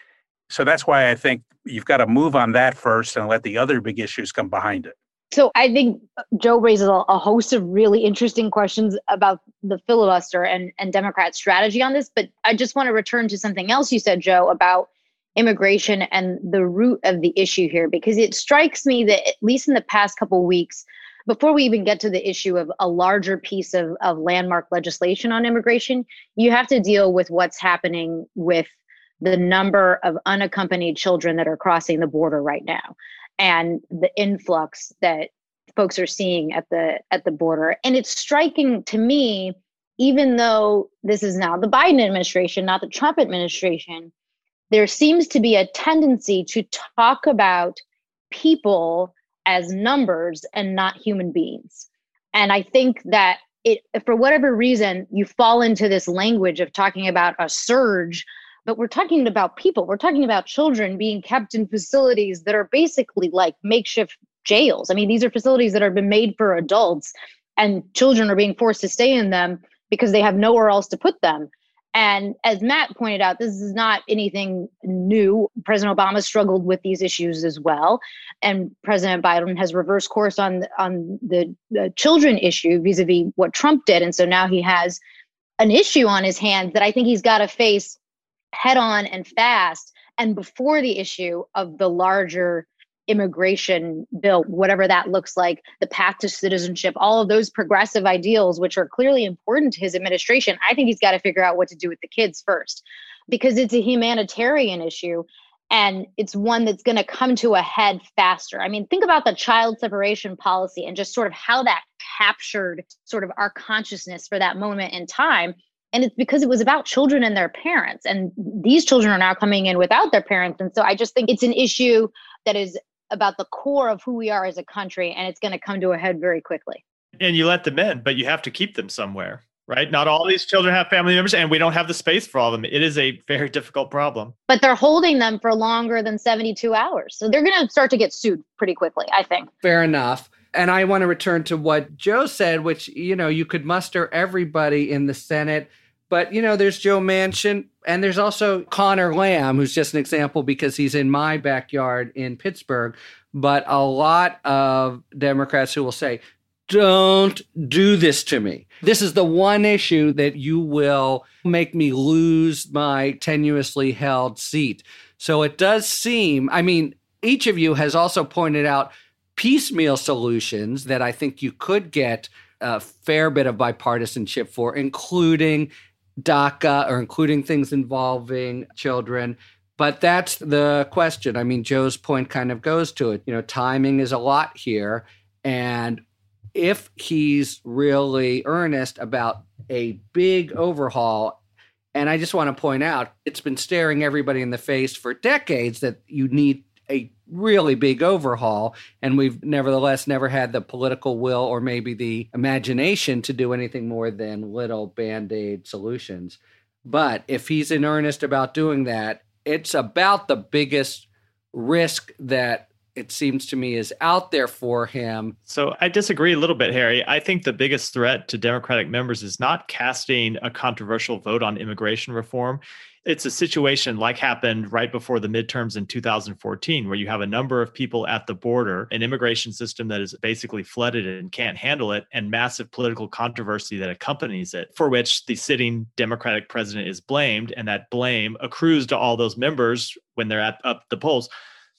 [0.50, 3.58] So that's why I think you've got to move on that first and let the
[3.58, 4.94] other big issues come behind it.
[5.34, 6.02] So I think
[6.38, 11.82] Joe raises a, host of really interesting questions about the filibuster and, and Democrat strategy
[11.82, 12.10] on this.
[12.16, 14.90] But I just want to return to something else you said, Joe, about
[15.36, 19.68] immigration and the root of the issue here, because it strikes me that at least
[19.68, 20.86] in the past couple weeks,
[21.28, 25.32] before we even get to the issue of a larger piece of, of landmark legislation
[25.32, 28.68] on immigration, you have to deal with what's happening with
[29.22, 32.96] the number of unaccompanied children that are crossing the border right now
[33.40, 35.30] and the influx that
[35.76, 37.76] folks are seeing at the at the border.
[37.84, 39.54] And it's striking to me
[39.98, 44.12] even though this is now the Biden administration not the Trump administration
[44.72, 46.64] there seems to be a tendency to
[46.98, 47.78] talk about
[48.32, 49.14] people
[49.46, 51.88] as numbers and not human beings
[52.34, 57.08] and i think that it for whatever reason you fall into this language of talking
[57.08, 58.26] about a surge
[58.66, 59.86] but we're talking about people.
[59.86, 64.90] We're talking about children being kept in facilities that are basically like makeshift jails.
[64.90, 67.14] I mean, these are facilities that have been made for adults,
[67.58, 70.98] and children are being forced to stay in them because they have nowhere else to
[70.98, 71.50] put them.
[71.96, 75.50] And as Matt pointed out, this is not anything new.
[75.64, 78.02] President Obama struggled with these issues as well,
[78.42, 83.86] and President Biden has reversed course on on the, the children issue vis-a-vis what Trump
[83.86, 85.00] did, and so now he has
[85.58, 87.98] an issue on his hands that I think he's got to face
[88.52, 92.68] head on and fast and before the issue of the larger
[93.08, 98.60] immigration bill, whatever that looks like, the path to citizenship, all of those progressive ideals,
[98.60, 101.68] which are clearly important to his administration, I think he's got to figure out what
[101.70, 102.84] to do with the kids first.
[103.28, 105.24] Because it's a humanitarian issue
[105.72, 108.62] and it's one that's going to come to a head faster.
[108.62, 111.82] I mean, think about the child separation policy and just sort of how that
[112.20, 115.56] captured sort of our consciousness for that moment in time.
[115.92, 119.34] And it's because it was about children and their parents and these children are now
[119.34, 120.60] coming in without their parents.
[120.60, 122.10] And so i just think it's an issue
[122.46, 122.78] that is
[123.16, 125.82] about the core of who we are as a country and it's going to come
[125.82, 126.86] to a head very quickly.
[127.20, 129.90] And you let them in but you have to keep them somewhere right?
[129.90, 132.54] Not all these children have family members and we don't have the space for all
[132.54, 132.66] of them.
[132.66, 134.34] It is a very difficult problem.
[134.48, 137.16] But they're holding them for longer than 72 hours.
[137.18, 139.50] So they're going to start to get sued pretty quickly i think.
[139.62, 140.30] Fair enough.
[140.54, 144.08] And I want to return to what Joe said, which, you know, you could muster
[144.14, 145.70] everybody in the Senate
[146.16, 150.44] but you know, there's Joe Manchin, and there's also Conor Lamb, who's just an example
[150.44, 152.96] because he's in my backyard in Pittsburgh.
[153.34, 156.22] But a lot of Democrats who will say,
[156.70, 161.92] "Don't do this to me." This is the one issue that you will make me
[161.92, 164.84] lose my tenuously held seat.
[165.18, 166.50] So it does seem.
[166.50, 168.94] I mean, each of you has also pointed out
[169.36, 172.30] piecemeal solutions that I think you could get
[172.62, 175.72] a fair bit of bipartisanship for, including
[176.22, 179.38] DACA or including things involving children.
[179.78, 181.36] But that's the question.
[181.36, 183.24] I mean, Joe's point kind of goes to it.
[183.26, 185.06] You know, timing is a lot here.
[185.44, 186.02] And
[186.54, 191.42] if he's really earnest about a big overhaul,
[191.94, 195.14] and I just want to point out, it's been staring everybody in the face for
[195.14, 198.76] decades that you need a really big overhaul.
[199.02, 203.88] And we've nevertheless never had the political will or maybe the imagination to do anything
[203.88, 206.38] more than little band aid solutions.
[206.84, 211.08] But if he's in earnest about doing that, it's about the biggest
[211.54, 215.36] risk that it seems to me, is out there for him.
[215.44, 217.04] So I disagree a little bit, Harry.
[217.06, 221.58] I think the biggest threat to Democratic members is not casting a controversial vote on
[221.58, 222.62] immigration reform
[223.06, 227.28] it's a situation like happened right before the midterms in 2014, where you have a
[227.28, 231.56] number of people at the border, an immigration system that is basically flooded and can't
[231.56, 236.88] handle it, and massive political controversy that accompanies it, for which the sitting Democratic president
[236.88, 237.54] is blamed.
[237.56, 241.30] And that blame accrues to all those members when they're at up the polls.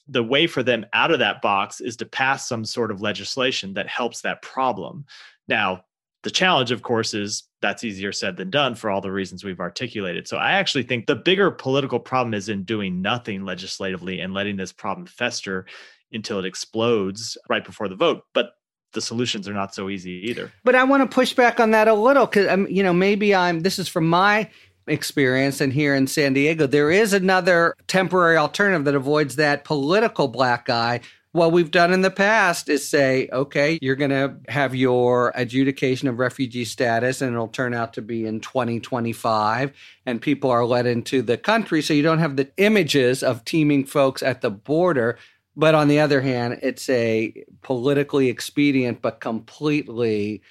[0.07, 3.73] The way for them out of that box is to pass some sort of legislation
[3.73, 5.05] that helps that problem.
[5.49, 5.81] Now,
[6.23, 9.59] the challenge, of course, is that's easier said than done for all the reasons we've
[9.59, 10.27] articulated.
[10.27, 14.57] So I actually think the bigger political problem is in doing nothing legislatively and letting
[14.57, 15.65] this problem fester
[16.11, 18.23] until it explodes right before the vote.
[18.33, 18.51] But
[18.93, 20.51] the solutions are not so easy either.
[20.63, 23.35] But I want to push back on that a little because um, you know maybe
[23.35, 24.49] I'm this is from my
[24.87, 30.29] experience and here in San Diego there is another temporary alternative that avoids that political
[30.29, 31.01] black eye
[31.37, 36.07] what we've done in the past is say, okay, you're going to have your adjudication
[36.07, 39.71] of refugee status and it'll turn out to be in 2025
[40.07, 41.83] and people are let into the country.
[41.83, 45.19] So you don't have the images of teeming folks at the border.
[45.55, 50.41] But on the other hand, it's a politically expedient but completely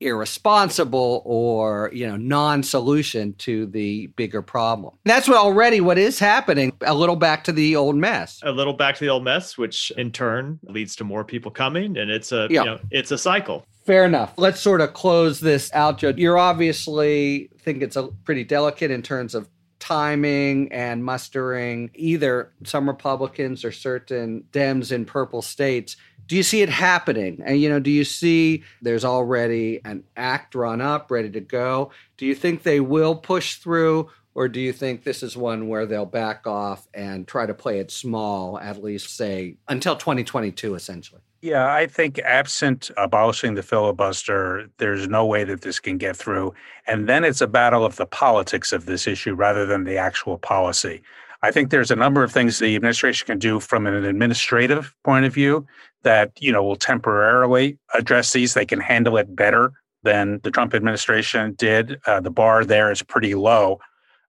[0.00, 4.94] irresponsible or you know non-solution to the bigger problem.
[5.04, 6.76] That's what already what is happening.
[6.82, 8.40] A little back to the old mess.
[8.42, 11.96] A little back to the old mess which in turn leads to more people coming
[11.96, 12.60] and it's a yeah.
[12.60, 13.64] you know it's a cycle.
[13.84, 14.34] Fair enough.
[14.36, 16.12] Let's sort of close this out joe.
[16.16, 22.88] You're obviously think it's a pretty delicate in terms of timing and mustering either some
[22.88, 25.96] republicans or certain dems in purple states
[26.26, 27.40] do you see it happening?
[27.44, 31.90] And, you know, do you see there's already an act drawn up, ready to go?
[32.16, 34.10] Do you think they will push through?
[34.34, 37.78] Or do you think this is one where they'll back off and try to play
[37.78, 41.22] it small, at least say until 2022, essentially?
[41.40, 46.52] Yeah, I think absent abolishing the filibuster, there's no way that this can get through.
[46.86, 50.36] And then it's a battle of the politics of this issue rather than the actual
[50.36, 51.02] policy.
[51.42, 55.24] I think there's a number of things the administration can do from an administrative point
[55.24, 55.66] of view
[56.06, 58.54] that you know will temporarily address these.
[58.54, 59.72] They can handle it better
[60.04, 62.00] than the Trump administration did.
[62.06, 63.80] Uh, the bar there is pretty low,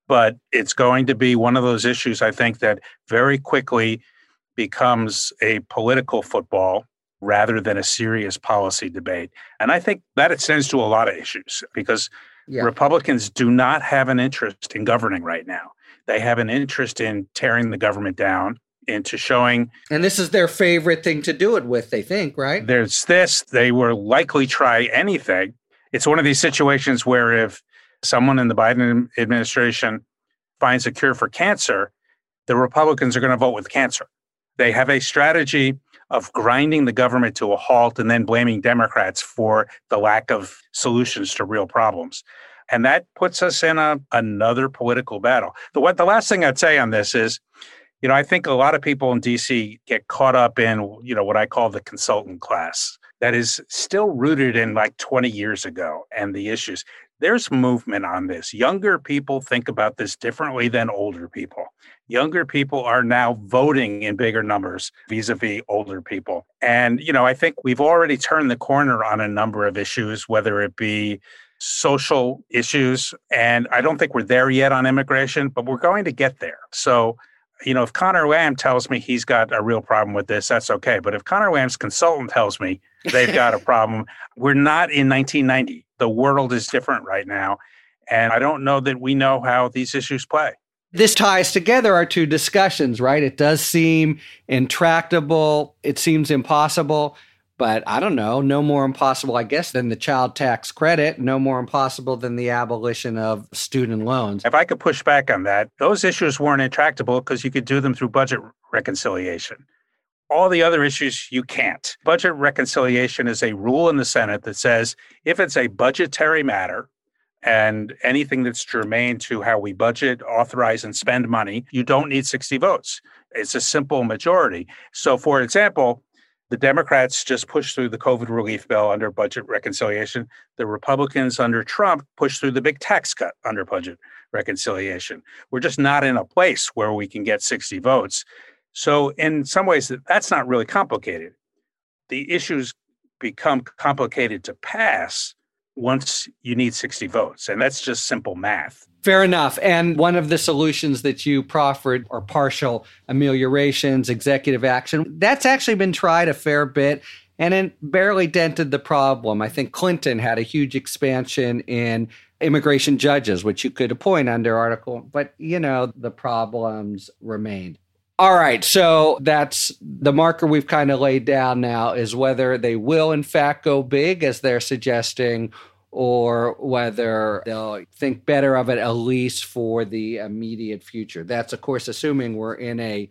[0.07, 4.01] but it's going to be one of those issues I think that very quickly
[4.55, 6.85] becomes a political football
[7.21, 9.29] rather than a serious policy debate.
[9.59, 12.09] And I think that extends to a lot of issues because
[12.47, 12.63] yeah.
[12.63, 15.73] Republicans do not have an interest in governing right now.
[16.07, 18.57] They have an interest in tearing the government down
[18.87, 19.69] into showing.
[19.91, 22.65] And this is their favorite thing to do it with, they think, right?
[22.65, 23.41] There's this.
[23.43, 25.53] They will likely try anything.
[25.91, 27.61] It's one of these situations where if
[28.03, 30.05] someone in the Biden administration
[30.59, 31.91] finds a cure for cancer,
[32.47, 34.07] the Republicans are going to vote with cancer.
[34.57, 35.77] They have a strategy
[36.09, 40.57] of grinding the government to a halt and then blaming Democrats for the lack of
[40.71, 42.23] solutions to real problems.
[42.71, 45.51] And that puts us in a, another political battle.
[45.73, 47.39] The, what, the last thing I'd say on this is,
[48.01, 51.15] you know, I think a lot of people in DC get caught up in, you
[51.15, 55.65] know, what I call the consultant class that is still rooted in like 20 years
[55.65, 56.85] ago and the issues.
[57.19, 58.53] There's movement on this.
[58.53, 61.65] Younger people think about this differently than older people.
[62.07, 66.45] Younger people are now voting in bigger numbers vis a vis older people.
[66.61, 70.29] And, you know, I think we've already turned the corner on a number of issues,
[70.29, 71.19] whether it be
[71.57, 73.15] social issues.
[73.31, 76.59] And I don't think we're there yet on immigration, but we're going to get there.
[76.71, 77.17] So,
[77.65, 80.69] you know, if Conor Lamb tells me he's got a real problem with this, that's
[80.69, 80.99] okay.
[80.99, 82.79] But if Conor Lamb's consultant tells me
[83.11, 84.05] they've got a problem,
[84.35, 85.85] we're not in 1990.
[85.97, 87.57] The world is different right now.
[88.09, 90.53] And I don't know that we know how these issues play.
[90.93, 93.21] This ties together our two discussions, right?
[93.21, 95.75] It does seem intractable.
[95.83, 97.17] It seems impossible
[97.57, 101.39] but I don't know, no more impossible, I guess, than the child tax credit, no
[101.39, 104.43] more impossible than the abolition of student loans.
[104.45, 107.79] If I could push back on that, those issues weren't intractable because you could do
[107.79, 108.39] them through budget
[108.71, 109.65] reconciliation.
[110.29, 111.95] All the other issues you can't.
[112.03, 114.95] Budget reconciliation is a rule in the Senate that says
[115.25, 116.89] if it's a budgetary matter,
[117.43, 122.25] and anything that's germane to how we budget, authorize, and spend money, you don't need
[122.25, 123.01] 60 votes.
[123.31, 124.67] It's a simple majority.
[124.91, 126.03] So, for example,
[126.49, 130.27] the Democrats just pushed through the COVID relief bill under budget reconciliation.
[130.57, 133.99] The Republicans under Trump pushed through the big tax cut under budget
[134.31, 135.23] reconciliation.
[135.51, 138.23] We're just not in a place where we can get 60 votes.
[138.71, 141.33] So, in some ways, that's not really complicated.
[142.09, 142.73] The issues
[143.19, 145.33] become complicated to pass
[145.77, 147.47] once you need 60 votes.
[147.47, 148.87] And that's just simple math.
[149.03, 149.57] Fair enough.
[149.61, 155.05] And one of the solutions that you proffered are partial ameliorations, executive action.
[155.19, 157.03] That's actually been tried a fair bit
[157.39, 159.41] and it barely dented the problem.
[159.41, 162.09] I think Clinton had a huge expansion in
[162.41, 167.77] immigration judges, which you could appoint under Article, but you know, the problems remained.
[168.19, 172.75] All right, so that's the marker we've kind of laid down now is whether they
[172.75, 175.53] will, in fact, go big as they're suggesting,
[175.91, 181.23] or whether they'll think better of it, at least for the immediate future.
[181.23, 183.07] That's, of course, assuming we're in a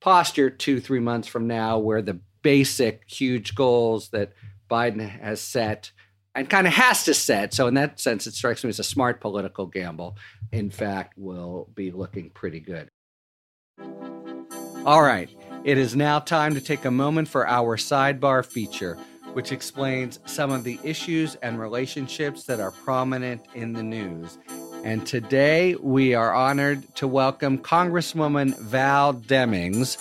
[0.00, 4.32] posture two, three months from now where the basic huge goals that
[4.68, 5.92] Biden has set
[6.34, 7.54] and kind of has to set.
[7.54, 10.16] So, in that sense, it strikes me as a smart political gamble,
[10.50, 12.88] in fact, will be looking pretty good.
[14.84, 15.28] All right,
[15.64, 18.96] it is now time to take a moment for our sidebar feature,
[19.34, 24.38] which explains some of the issues and relationships that are prominent in the news.
[24.84, 29.98] And today we are honored to welcome Congresswoman Val Demings,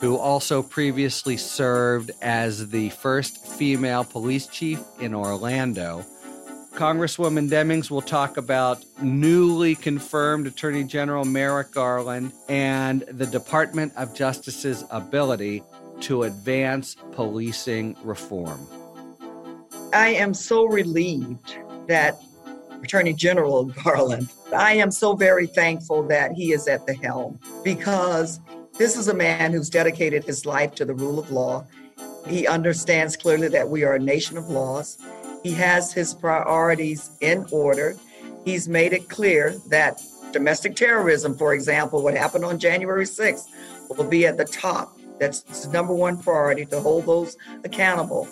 [0.00, 6.06] who also previously served as the first female police chief in Orlando
[6.74, 14.14] Congresswoman Demings will talk about newly confirmed Attorney General Merrick Garland and the Department of
[14.14, 15.62] Justice's ability
[16.02, 18.66] to advance policing reform.
[19.92, 21.56] I am so relieved
[21.88, 22.20] that
[22.82, 28.40] Attorney General Garland, I am so very thankful that he is at the helm because
[28.78, 31.66] this is a man who's dedicated his life to the rule of law.
[32.26, 34.98] He understands clearly that we are a nation of laws
[35.42, 37.96] he has his priorities in order.
[38.44, 43.46] He's made it clear that domestic terrorism, for example, what happened on January 6th,
[43.88, 44.96] will be at the top.
[45.18, 48.28] That's his number one priority to hold those accountable.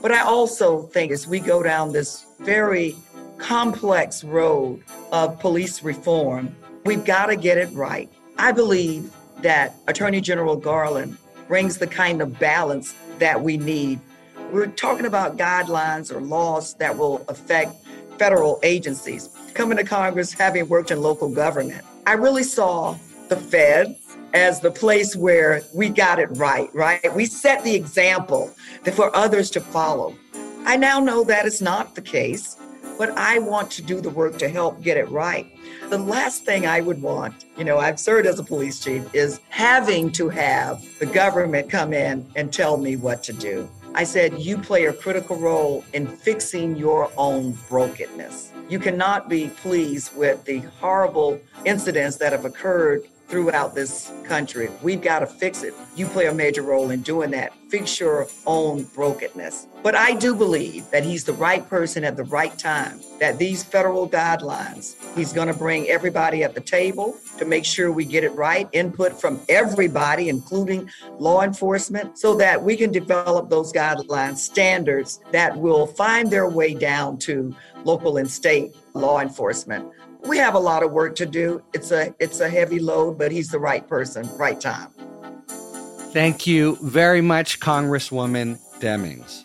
[0.00, 2.96] But I also think as we go down this very
[3.38, 6.54] complex road of police reform,
[6.84, 8.08] we've got to get it right.
[8.36, 9.10] I believe
[9.42, 11.16] that Attorney General Garland
[11.48, 14.00] brings the kind of balance that we need
[14.50, 17.74] we're talking about guidelines or laws that will affect
[18.18, 19.28] federal agencies.
[19.54, 22.96] Coming to Congress, having worked in local government, I really saw
[23.28, 23.96] the Fed
[24.34, 27.14] as the place where we got it right, right?
[27.14, 28.54] We set the example
[28.92, 30.14] for others to follow.
[30.64, 32.56] I now know that is not the case,
[32.98, 35.46] but I want to do the work to help get it right.
[35.88, 39.40] The last thing I would want, you know, I've served as a police chief, is
[39.48, 43.68] having to have the government come in and tell me what to do.
[43.98, 48.52] I said, You play a critical role in fixing your own brokenness.
[48.68, 54.70] You cannot be pleased with the horrible incidents that have occurred throughout this country.
[54.82, 55.74] We've got to fix it.
[55.94, 57.52] You play a major role in doing that.
[57.68, 59.66] Fix your own brokenness.
[59.82, 63.62] But I do believe that he's the right person at the right time, that these
[63.62, 68.24] federal guidelines, he's going to bring everybody at the table to make sure we get
[68.24, 74.38] it right, input from everybody, including law enforcement, so that we can develop those guidelines,
[74.38, 77.54] standards that will find their way down to
[77.84, 79.92] local and state law enforcement
[80.24, 81.62] we have a lot of work to do.
[81.72, 84.90] It's a it's a heavy load, but he's the right person, right time.
[86.12, 89.44] Thank you very much, Congresswoman Demings.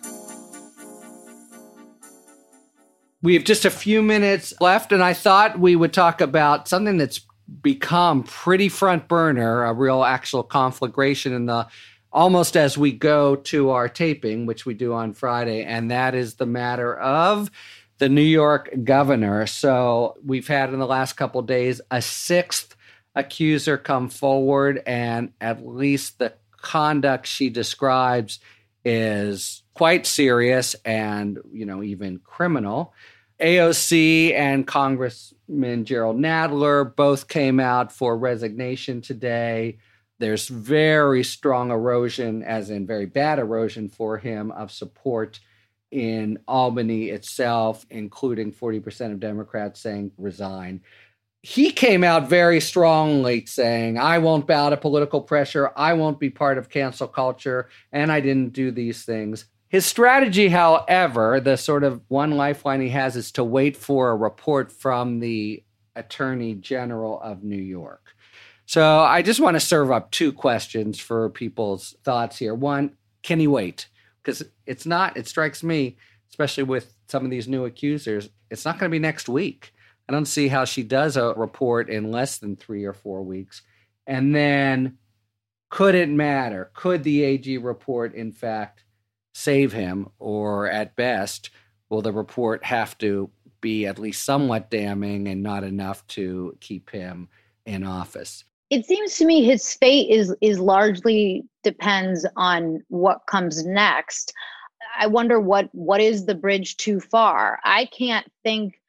[3.21, 6.97] We have just a few minutes left, and I thought we would talk about something
[6.97, 7.21] that's
[7.61, 11.67] become pretty front burner, a real actual conflagration in the
[12.11, 16.35] almost as we go to our taping, which we do on Friday, and that is
[16.35, 17.49] the matter of
[17.97, 19.45] the New York governor.
[19.47, 22.75] So we've had in the last couple days a sixth
[23.15, 28.39] accuser come forward, and at least the conduct she describes
[28.85, 32.93] is quite serious and you know even criminal.
[33.39, 39.77] AOC and Congressman Gerald Nadler both came out for resignation today.
[40.19, 45.39] There's very strong erosion, as in very bad erosion for him, of support
[45.93, 50.81] in Albany itself, including 40% of Democrats saying resign.
[51.43, 55.71] He came out very strongly saying, I won't bow to political pressure.
[55.75, 57.69] I won't be part of cancel culture.
[57.91, 59.45] And I didn't do these things.
[59.67, 64.15] His strategy, however, the sort of one lifeline he has is to wait for a
[64.15, 65.63] report from the
[65.95, 68.15] Attorney General of New York.
[68.65, 72.55] So I just want to serve up two questions for people's thoughts here.
[72.55, 73.89] One, can he wait?
[74.23, 75.17] Because it's not.
[75.17, 75.97] It strikes me,
[76.29, 79.73] especially with some of these new accusers, it's not going to be next week.
[80.07, 83.61] I don't see how she does a report in less than three or four weeks.
[84.05, 84.97] And then,
[85.69, 86.71] could it matter?
[86.73, 88.83] Could the AG report, in fact,
[89.33, 91.49] save him, or at best,
[91.89, 93.29] will the report have to
[93.61, 97.29] be at least somewhat damning and not enough to keep him
[97.65, 98.43] in office?
[98.69, 104.33] It seems to me his fate is is largely depends on what comes next.
[104.97, 107.59] I wonder what what is the bridge too far.
[107.63, 108.79] I can't think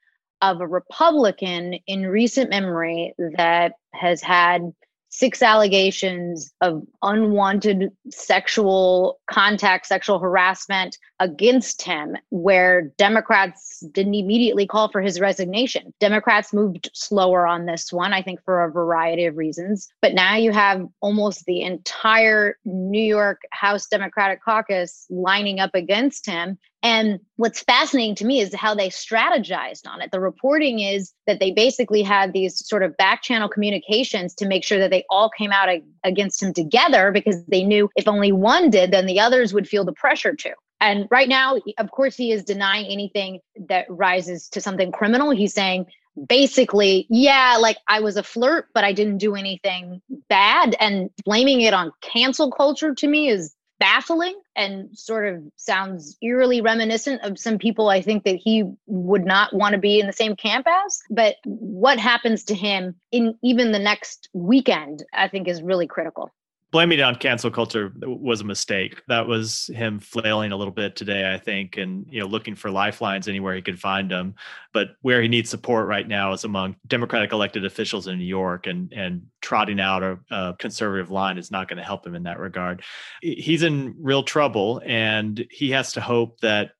[0.42, 4.72] of a Republican in recent memory that has had
[5.08, 14.90] six allegations of unwanted sexual contact, sexual harassment against him, where Democrats didn't immediately call
[14.90, 15.92] for his resignation.
[15.98, 19.88] Democrats moved slower on this one, I think, for a variety of reasons.
[20.02, 26.26] But now you have almost the entire New York House Democratic caucus lining up against
[26.26, 26.58] him.
[26.82, 30.10] And what's fascinating to me is how they strategized on it.
[30.12, 34.64] The reporting is that they basically had these sort of back channel communications to make
[34.64, 35.70] sure that they all came out
[36.04, 39.86] against him together because they knew if only one did, then the others would feel
[39.86, 40.52] the pressure to.
[40.84, 45.30] And right now, of course, he is denying anything that rises to something criminal.
[45.30, 45.86] He's saying,
[46.28, 50.76] basically, yeah, like I was a flirt, but I didn't do anything bad.
[50.78, 56.60] And blaming it on cancel culture to me is baffling and sort of sounds eerily
[56.60, 60.12] reminiscent of some people I think that he would not want to be in the
[60.12, 61.00] same camp as.
[61.08, 66.30] But what happens to him in even the next weekend, I think is really critical
[66.74, 69.00] blaming it on cancel culture was a mistake.
[69.06, 72.68] That was him flailing a little bit today, I think, and you know looking for
[72.68, 74.34] lifelines anywhere he could find them.
[74.72, 78.66] But where he needs support right now is among Democratic elected officials in New York,
[78.66, 82.24] and and trotting out a, a conservative line is not going to help him in
[82.24, 82.82] that regard.
[83.22, 86.72] He's in real trouble, and he has to hope that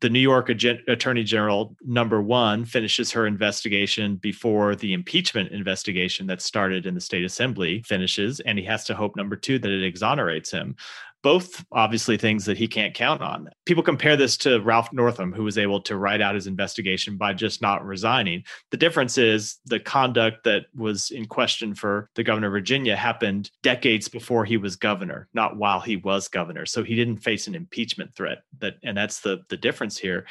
[0.00, 6.42] the New York Attorney General, number one, finishes her investigation before the impeachment investigation that
[6.42, 8.40] started in the state assembly finishes.
[8.40, 10.76] And he has to hope, number two, that it exonerates him
[11.24, 13.48] both obviously things that he can't count on.
[13.64, 17.32] People compare this to Ralph Northam, who was able to write out his investigation by
[17.32, 18.44] just not resigning.
[18.70, 23.50] The difference is the conduct that was in question for the governor of Virginia happened
[23.62, 26.66] decades before he was governor, not while he was governor.
[26.66, 28.42] So he didn't face an impeachment threat.
[28.58, 30.26] That and that's the the difference here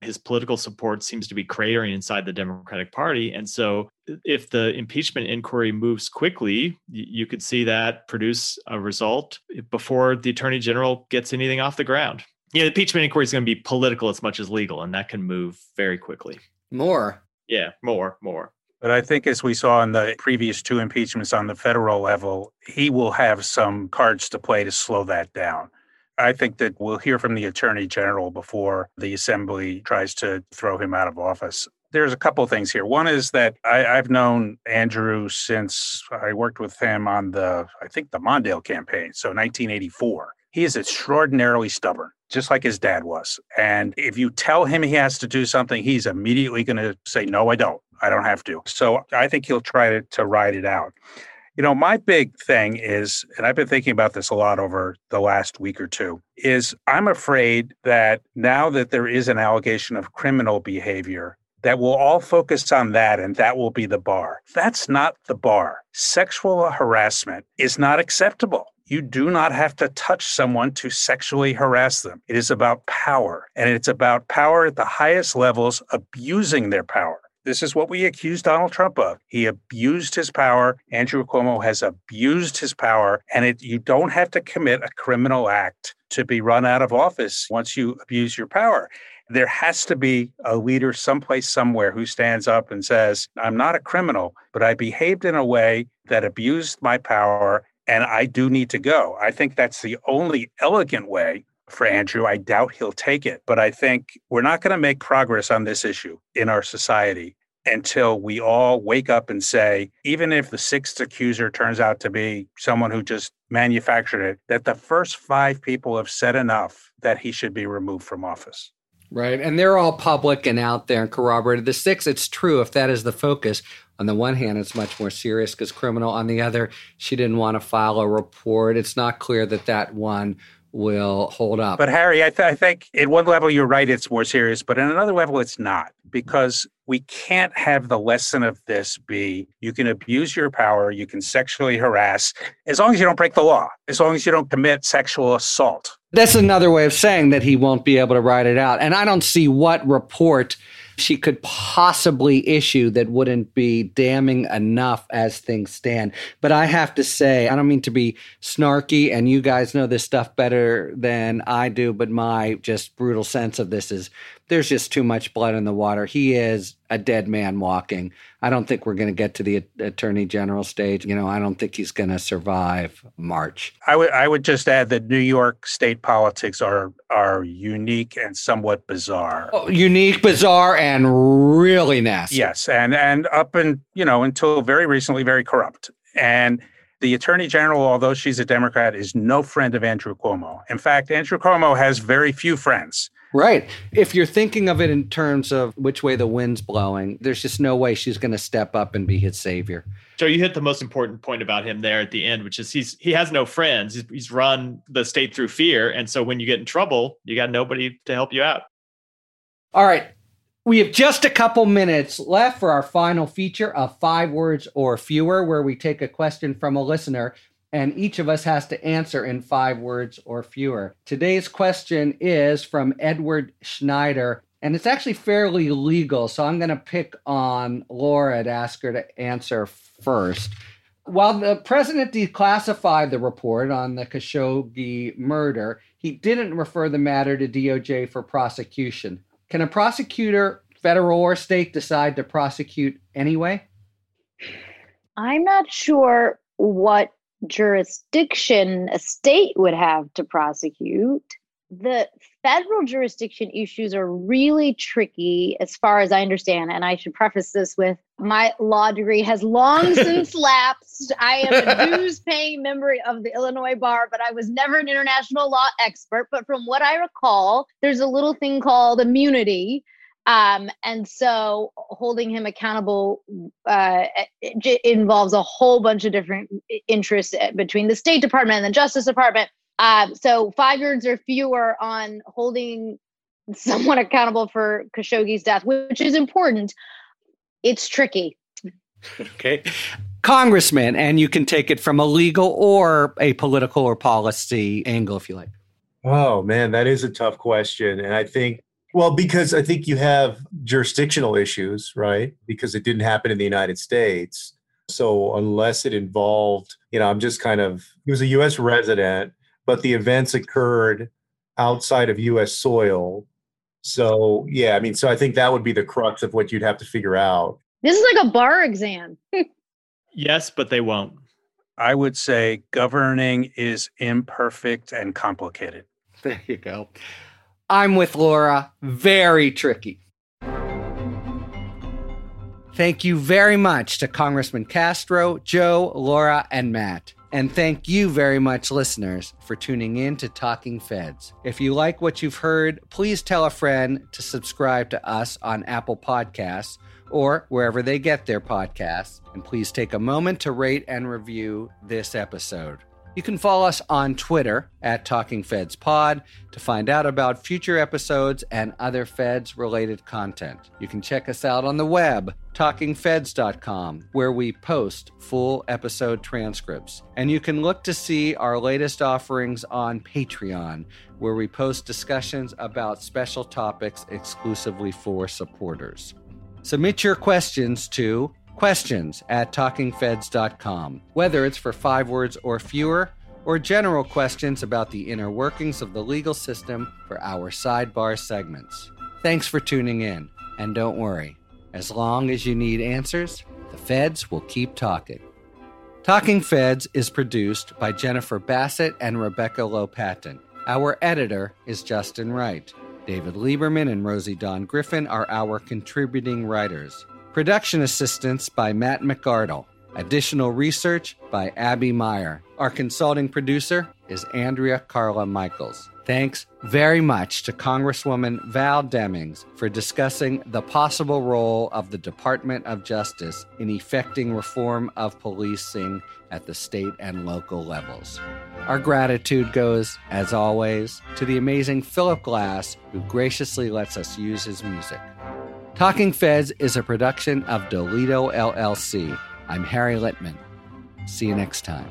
[0.00, 3.32] his political support seems to be cratering inside the Democratic Party.
[3.32, 3.88] And so,
[4.24, 9.38] if the impeachment inquiry moves quickly, you could see that produce a result
[9.70, 12.22] before the attorney general gets anything off the ground.
[12.52, 15.08] Yeah, the impeachment inquiry is going to be political as much as legal, and that
[15.08, 16.38] can move very quickly.
[16.70, 17.22] More.
[17.48, 18.52] Yeah, more, more.
[18.80, 22.52] But I think, as we saw in the previous two impeachments on the federal level,
[22.66, 25.70] he will have some cards to play to slow that down.
[26.18, 30.78] I think that we'll hear from the attorney general before the assembly tries to throw
[30.78, 31.68] him out of office.
[31.90, 32.84] There's a couple of things here.
[32.84, 37.88] One is that I, have known Andrew since I worked with him on the, I
[37.88, 39.12] think, the Mondale campaign.
[39.14, 40.34] So 1984.
[40.50, 43.38] He is extraordinarily stubborn, just like his dad was.
[43.56, 47.24] And if you tell him he has to do something, he's immediately going to say,
[47.24, 47.80] No, I don't.
[48.00, 48.62] I don't have to.
[48.66, 50.92] So I think he'll try to, to ride it out.
[51.58, 54.94] You know, my big thing is, and I've been thinking about this a lot over
[55.10, 59.96] the last week or two, is I'm afraid that now that there is an allegation
[59.96, 64.38] of criminal behavior, that we'll all focus on that and that will be the bar.
[64.54, 65.78] That's not the bar.
[65.92, 68.66] Sexual harassment is not acceptable.
[68.86, 72.22] You do not have to touch someone to sexually harass them.
[72.28, 77.20] It is about power, and it's about power at the highest levels abusing their power.
[77.48, 79.20] This is what we accuse Donald Trump of.
[79.26, 80.76] He abused his power.
[80.92, 85.48] Andrew Cuomo has abused his power, and it, you don't have to commit a criminal
[85.48, 88.90] act to be run out of office once you abuse your power.
[89.30, 93.74] There has to be a leader someplace, somewhere who stands up and says, I'm not
[93.74, 98.50] a criminal, but I behaved in a way that abused my power and I do
[98.50, 99.16] need to go.
[99.22, 102.26] I think that's the only elegant way for Andrew.
[102.26, 105.64] I doubt he'll take it, but I think we're not going to make progress on
[105.64, 110.58] this issue in our society until we all wake up and say, even if the
[110.58, 115.60] sixth accuser turns out to be someone who just manufactured it, that the first five
[115.60, 118.72] people have said enough that he should be removed from office.
[119.10, 119.40] Right.
[119.40, 121.64] And they're all public and out there and corroborated.
[121.64, 123.62] The six, it's true if that is the focus.
[123.98, 126.10] On the one hand, it's much more serious because criminal.
[126.10, 128.76] On the other, she didn't want to file a report.
[128.76, 130.36] It's not clear that that one
[130.78, 131.76] will hold up.
[131.76, 134.78] But Harry, I, th- I think at one level you're right, it's more serious, but
[134.78, 139.72] at another level it's not because we can't have the lesson of this be you
[139.72, 142.32] can abuse your power, you can sexually harass,
[142.66, 145.34] as long as you don't break the law, as long as you don't commit sexual
[145.34, 145.98] assault.
[146.12, 148.80] That's another way of saying that he won't be able to write it out.
[148.80, 150.56] And I don't see what report
[151.00, 156.12] she could possibly issue that wouldn't be damning enough as things stand.
[156.40, 159.86] But I have to say, I don't mean to be snarky, and you guys know
[159.86, 164.10] this stuff better than I do, but my just brutal sense of this is
[164.48, 166.06] there's just too much blood in the water.
[166.06, 168.12] He is a dead man walking.
[168.40, 171.04] I don't think we're going to get to the attorney general stage.
[171.04, 173.74] You know, I don't think he's going to survive March.
[173.86, 178.36] I would I would just add that New York state politics are are unique and
[178.36, 179.50] somewhat bizarre.
[179.52, 182.36] Oh, unique, bizarre, and really nasty.
[182.36, 185.90] Yes, and and up and you know until very recently, very corrupt.
[186.14, 186.60] And
[187.00, 190.62] the attorney general, although she's a Democrat, is no friend of Andrew Cuomo.
[190.68, 193.10] In fact, Andrew Cuomo has very few friends.
[193.34, 193.68] Right.
[193.92, 197.60] If you're thinking of it in terms of which way the wind's blowing, there's just
[197.60, 199.84] no way she's going to step up and be his savior.
[200.16, 202.70] Joe, you hit the most important point about him there at the end, which is
[202.70, 203.94] he's he has no friends.
[203.94, 207.36] He's, he's run the state through fear, and so when you get in trouble, you
[207.36, 208.62] got nobody to help you out.
[209.74, 210.08] All right.
[210.64, 214.98] We have just a couple minutes left for our final feature of five words or
[214.98, 217.34] fewer, where we take a question from a listener
[217.72, 220.94] and each of us has to answer in five words or fewer.
[221.04, 226.76] Today's question is from Edward Schneider, and it's actually fairly legal, so I'm going to
[226.76, 230.50] pick on Laura to ask her to answer first.
[231.04, 237.36] While the president declassified the report on the Khashoggi murder, he didn't refer the matter
[237.36, 239.24] to DOJ for prosecution.
[239.48, 243.64] Can a prosecutor, federal or state, decide to prosecute anyway?
[245.16, 247.12] I'm not sure what
[247.46, 251.22] jurisdiction a state would have to prosecute.
[251.70, 252.08] The
[252.42, 256.72] federal jurisdiction issues are really tricky, as far as I understand.
[256.72, 261.12] And I should preface this with my law degree has long since lapsed.
[261.18, 264.88] I am a dues paying member of the Illinois bar, but I was never an
[264.88, 266.28] international law expert.
[266.30, 269.84] But from what I recall, there's a little thing called immunity
[270.28, 273.24] um, and so holding him accountable
[273.64, 274.04] uh,
[274.84, 276.50] involves a whole bunch of different
[276.86, 279.48] interests uh, between the State Department and the Justice Department.
[279.78, 282.98] Um, so five years or fewer on holding
[283.54, 286.74] someone accountable for Khashoggi's death, which is important.
[287.62, 288.36] It's tricky.
[289.18, 289.62] Okay.
[290.20, 295.16] Congressman, and you can take it from a legal or a political or policy angle
[295.16, 295.48] if you like.
[296.04, 298.00] Oh, man, that is a tough question.
[298.00, 298.60] And I think
[298.94, 302.34] well, because I think you have jurisdictional issues, right?
[302.46, 304.54] Because it didn't happen in the United States.
[304.88, 309.32] So unless it involved, you know, I'm just kind of, he was a US resident,
[309.66, 311.10] but the events occurred
[311.58, 313.26] outside of US soil.
[313.82, 316.62] So, yeah, I mean, so I think that would be the crux of what you'd
[316.62, 317.58] have to figure out.
[317.82, 319.18] This is like a bar exam.
[320.12, 321.14] yes, but they won't.
[321.76, 325.84] I would say governing is imperfect and complicated.
[326.22, 326.88] There you go.
[327.70, 328.72] I'm with Laura.
[328.82, 330.00] Very tricky.
[332.74, 337.12] Thank you very much to Congressman Castro, Joe, Laura, and Matt.
[337.32, 341.34] And thank you very much, listeners, for tuning in to Talking Feds.
[341.44, 345.64] If you like what you've heard, please tell a friend to subscribe to us on
[345.64, 346.78] Apple Podcasts
[347.10, 349.20] or wherever they get their podcasts.
[349.34, 352.78] And please take a moment to rate and review this episode.
[353.18, 357.76] You can follow us on Twitter at Talking Feds Pod to find out about future
[357.76, 360.70] episodes and other Feds related content.
[360.78, 367.02] You can check us out on the web, talkingfeds.com, where we post full episode transcripts.
[367.16, 370.84] And you can look to see our latest offerings on Patreon,
[371.18, 376.14] where we post discussions about special topics exclusively for supporters.
[376.62, 383.10] Submit your questions to questions at talkingfeds.com, whether it's for five words or fewer,
[383.44, 388.90] or general questions about the inner workings of the legal system for our sidebar segments.
[389.22, 390.28] Thanks for tuning in,
[390.58, 391.36] and don't worry,
[391.72, 395.20] as long as you need answers, the feds will keep talking.
[396.02, 400.40] Talking Feds is produced by Jennifer Bassett and Rebecca Lopatin.
[400.66, 402.72] Our editor is Justin Wright.
[403.06, 407.06] David Lieberman and Rosie Don Griffin are our contributing writers.
[407.38, 409.66] Production assistance by Matt McArdle.
[409.94, 412.42] Additional research by Abby Meyer.
[412.58, 415.88] Our consulting producer is Andrea Carla Michaels.
[416.04, 422.66] Thanks very much to Congresswoman Val Demings for discussing the possible role of the Department
[422.66, 428.18] of Justice in effecting reform of policing at the state and local levels.
[428.66, 434.42] Our gratitude goes, as always, to the amazing Philip Glass, who graciously lets us use
[434.42, 435.00] his music.
[435.78, 439.16] Talking Feds is a production of Dolito LLC.
[439.46, 440.36] I'm Harry Litman.
[441.06, 441.88] See you next time.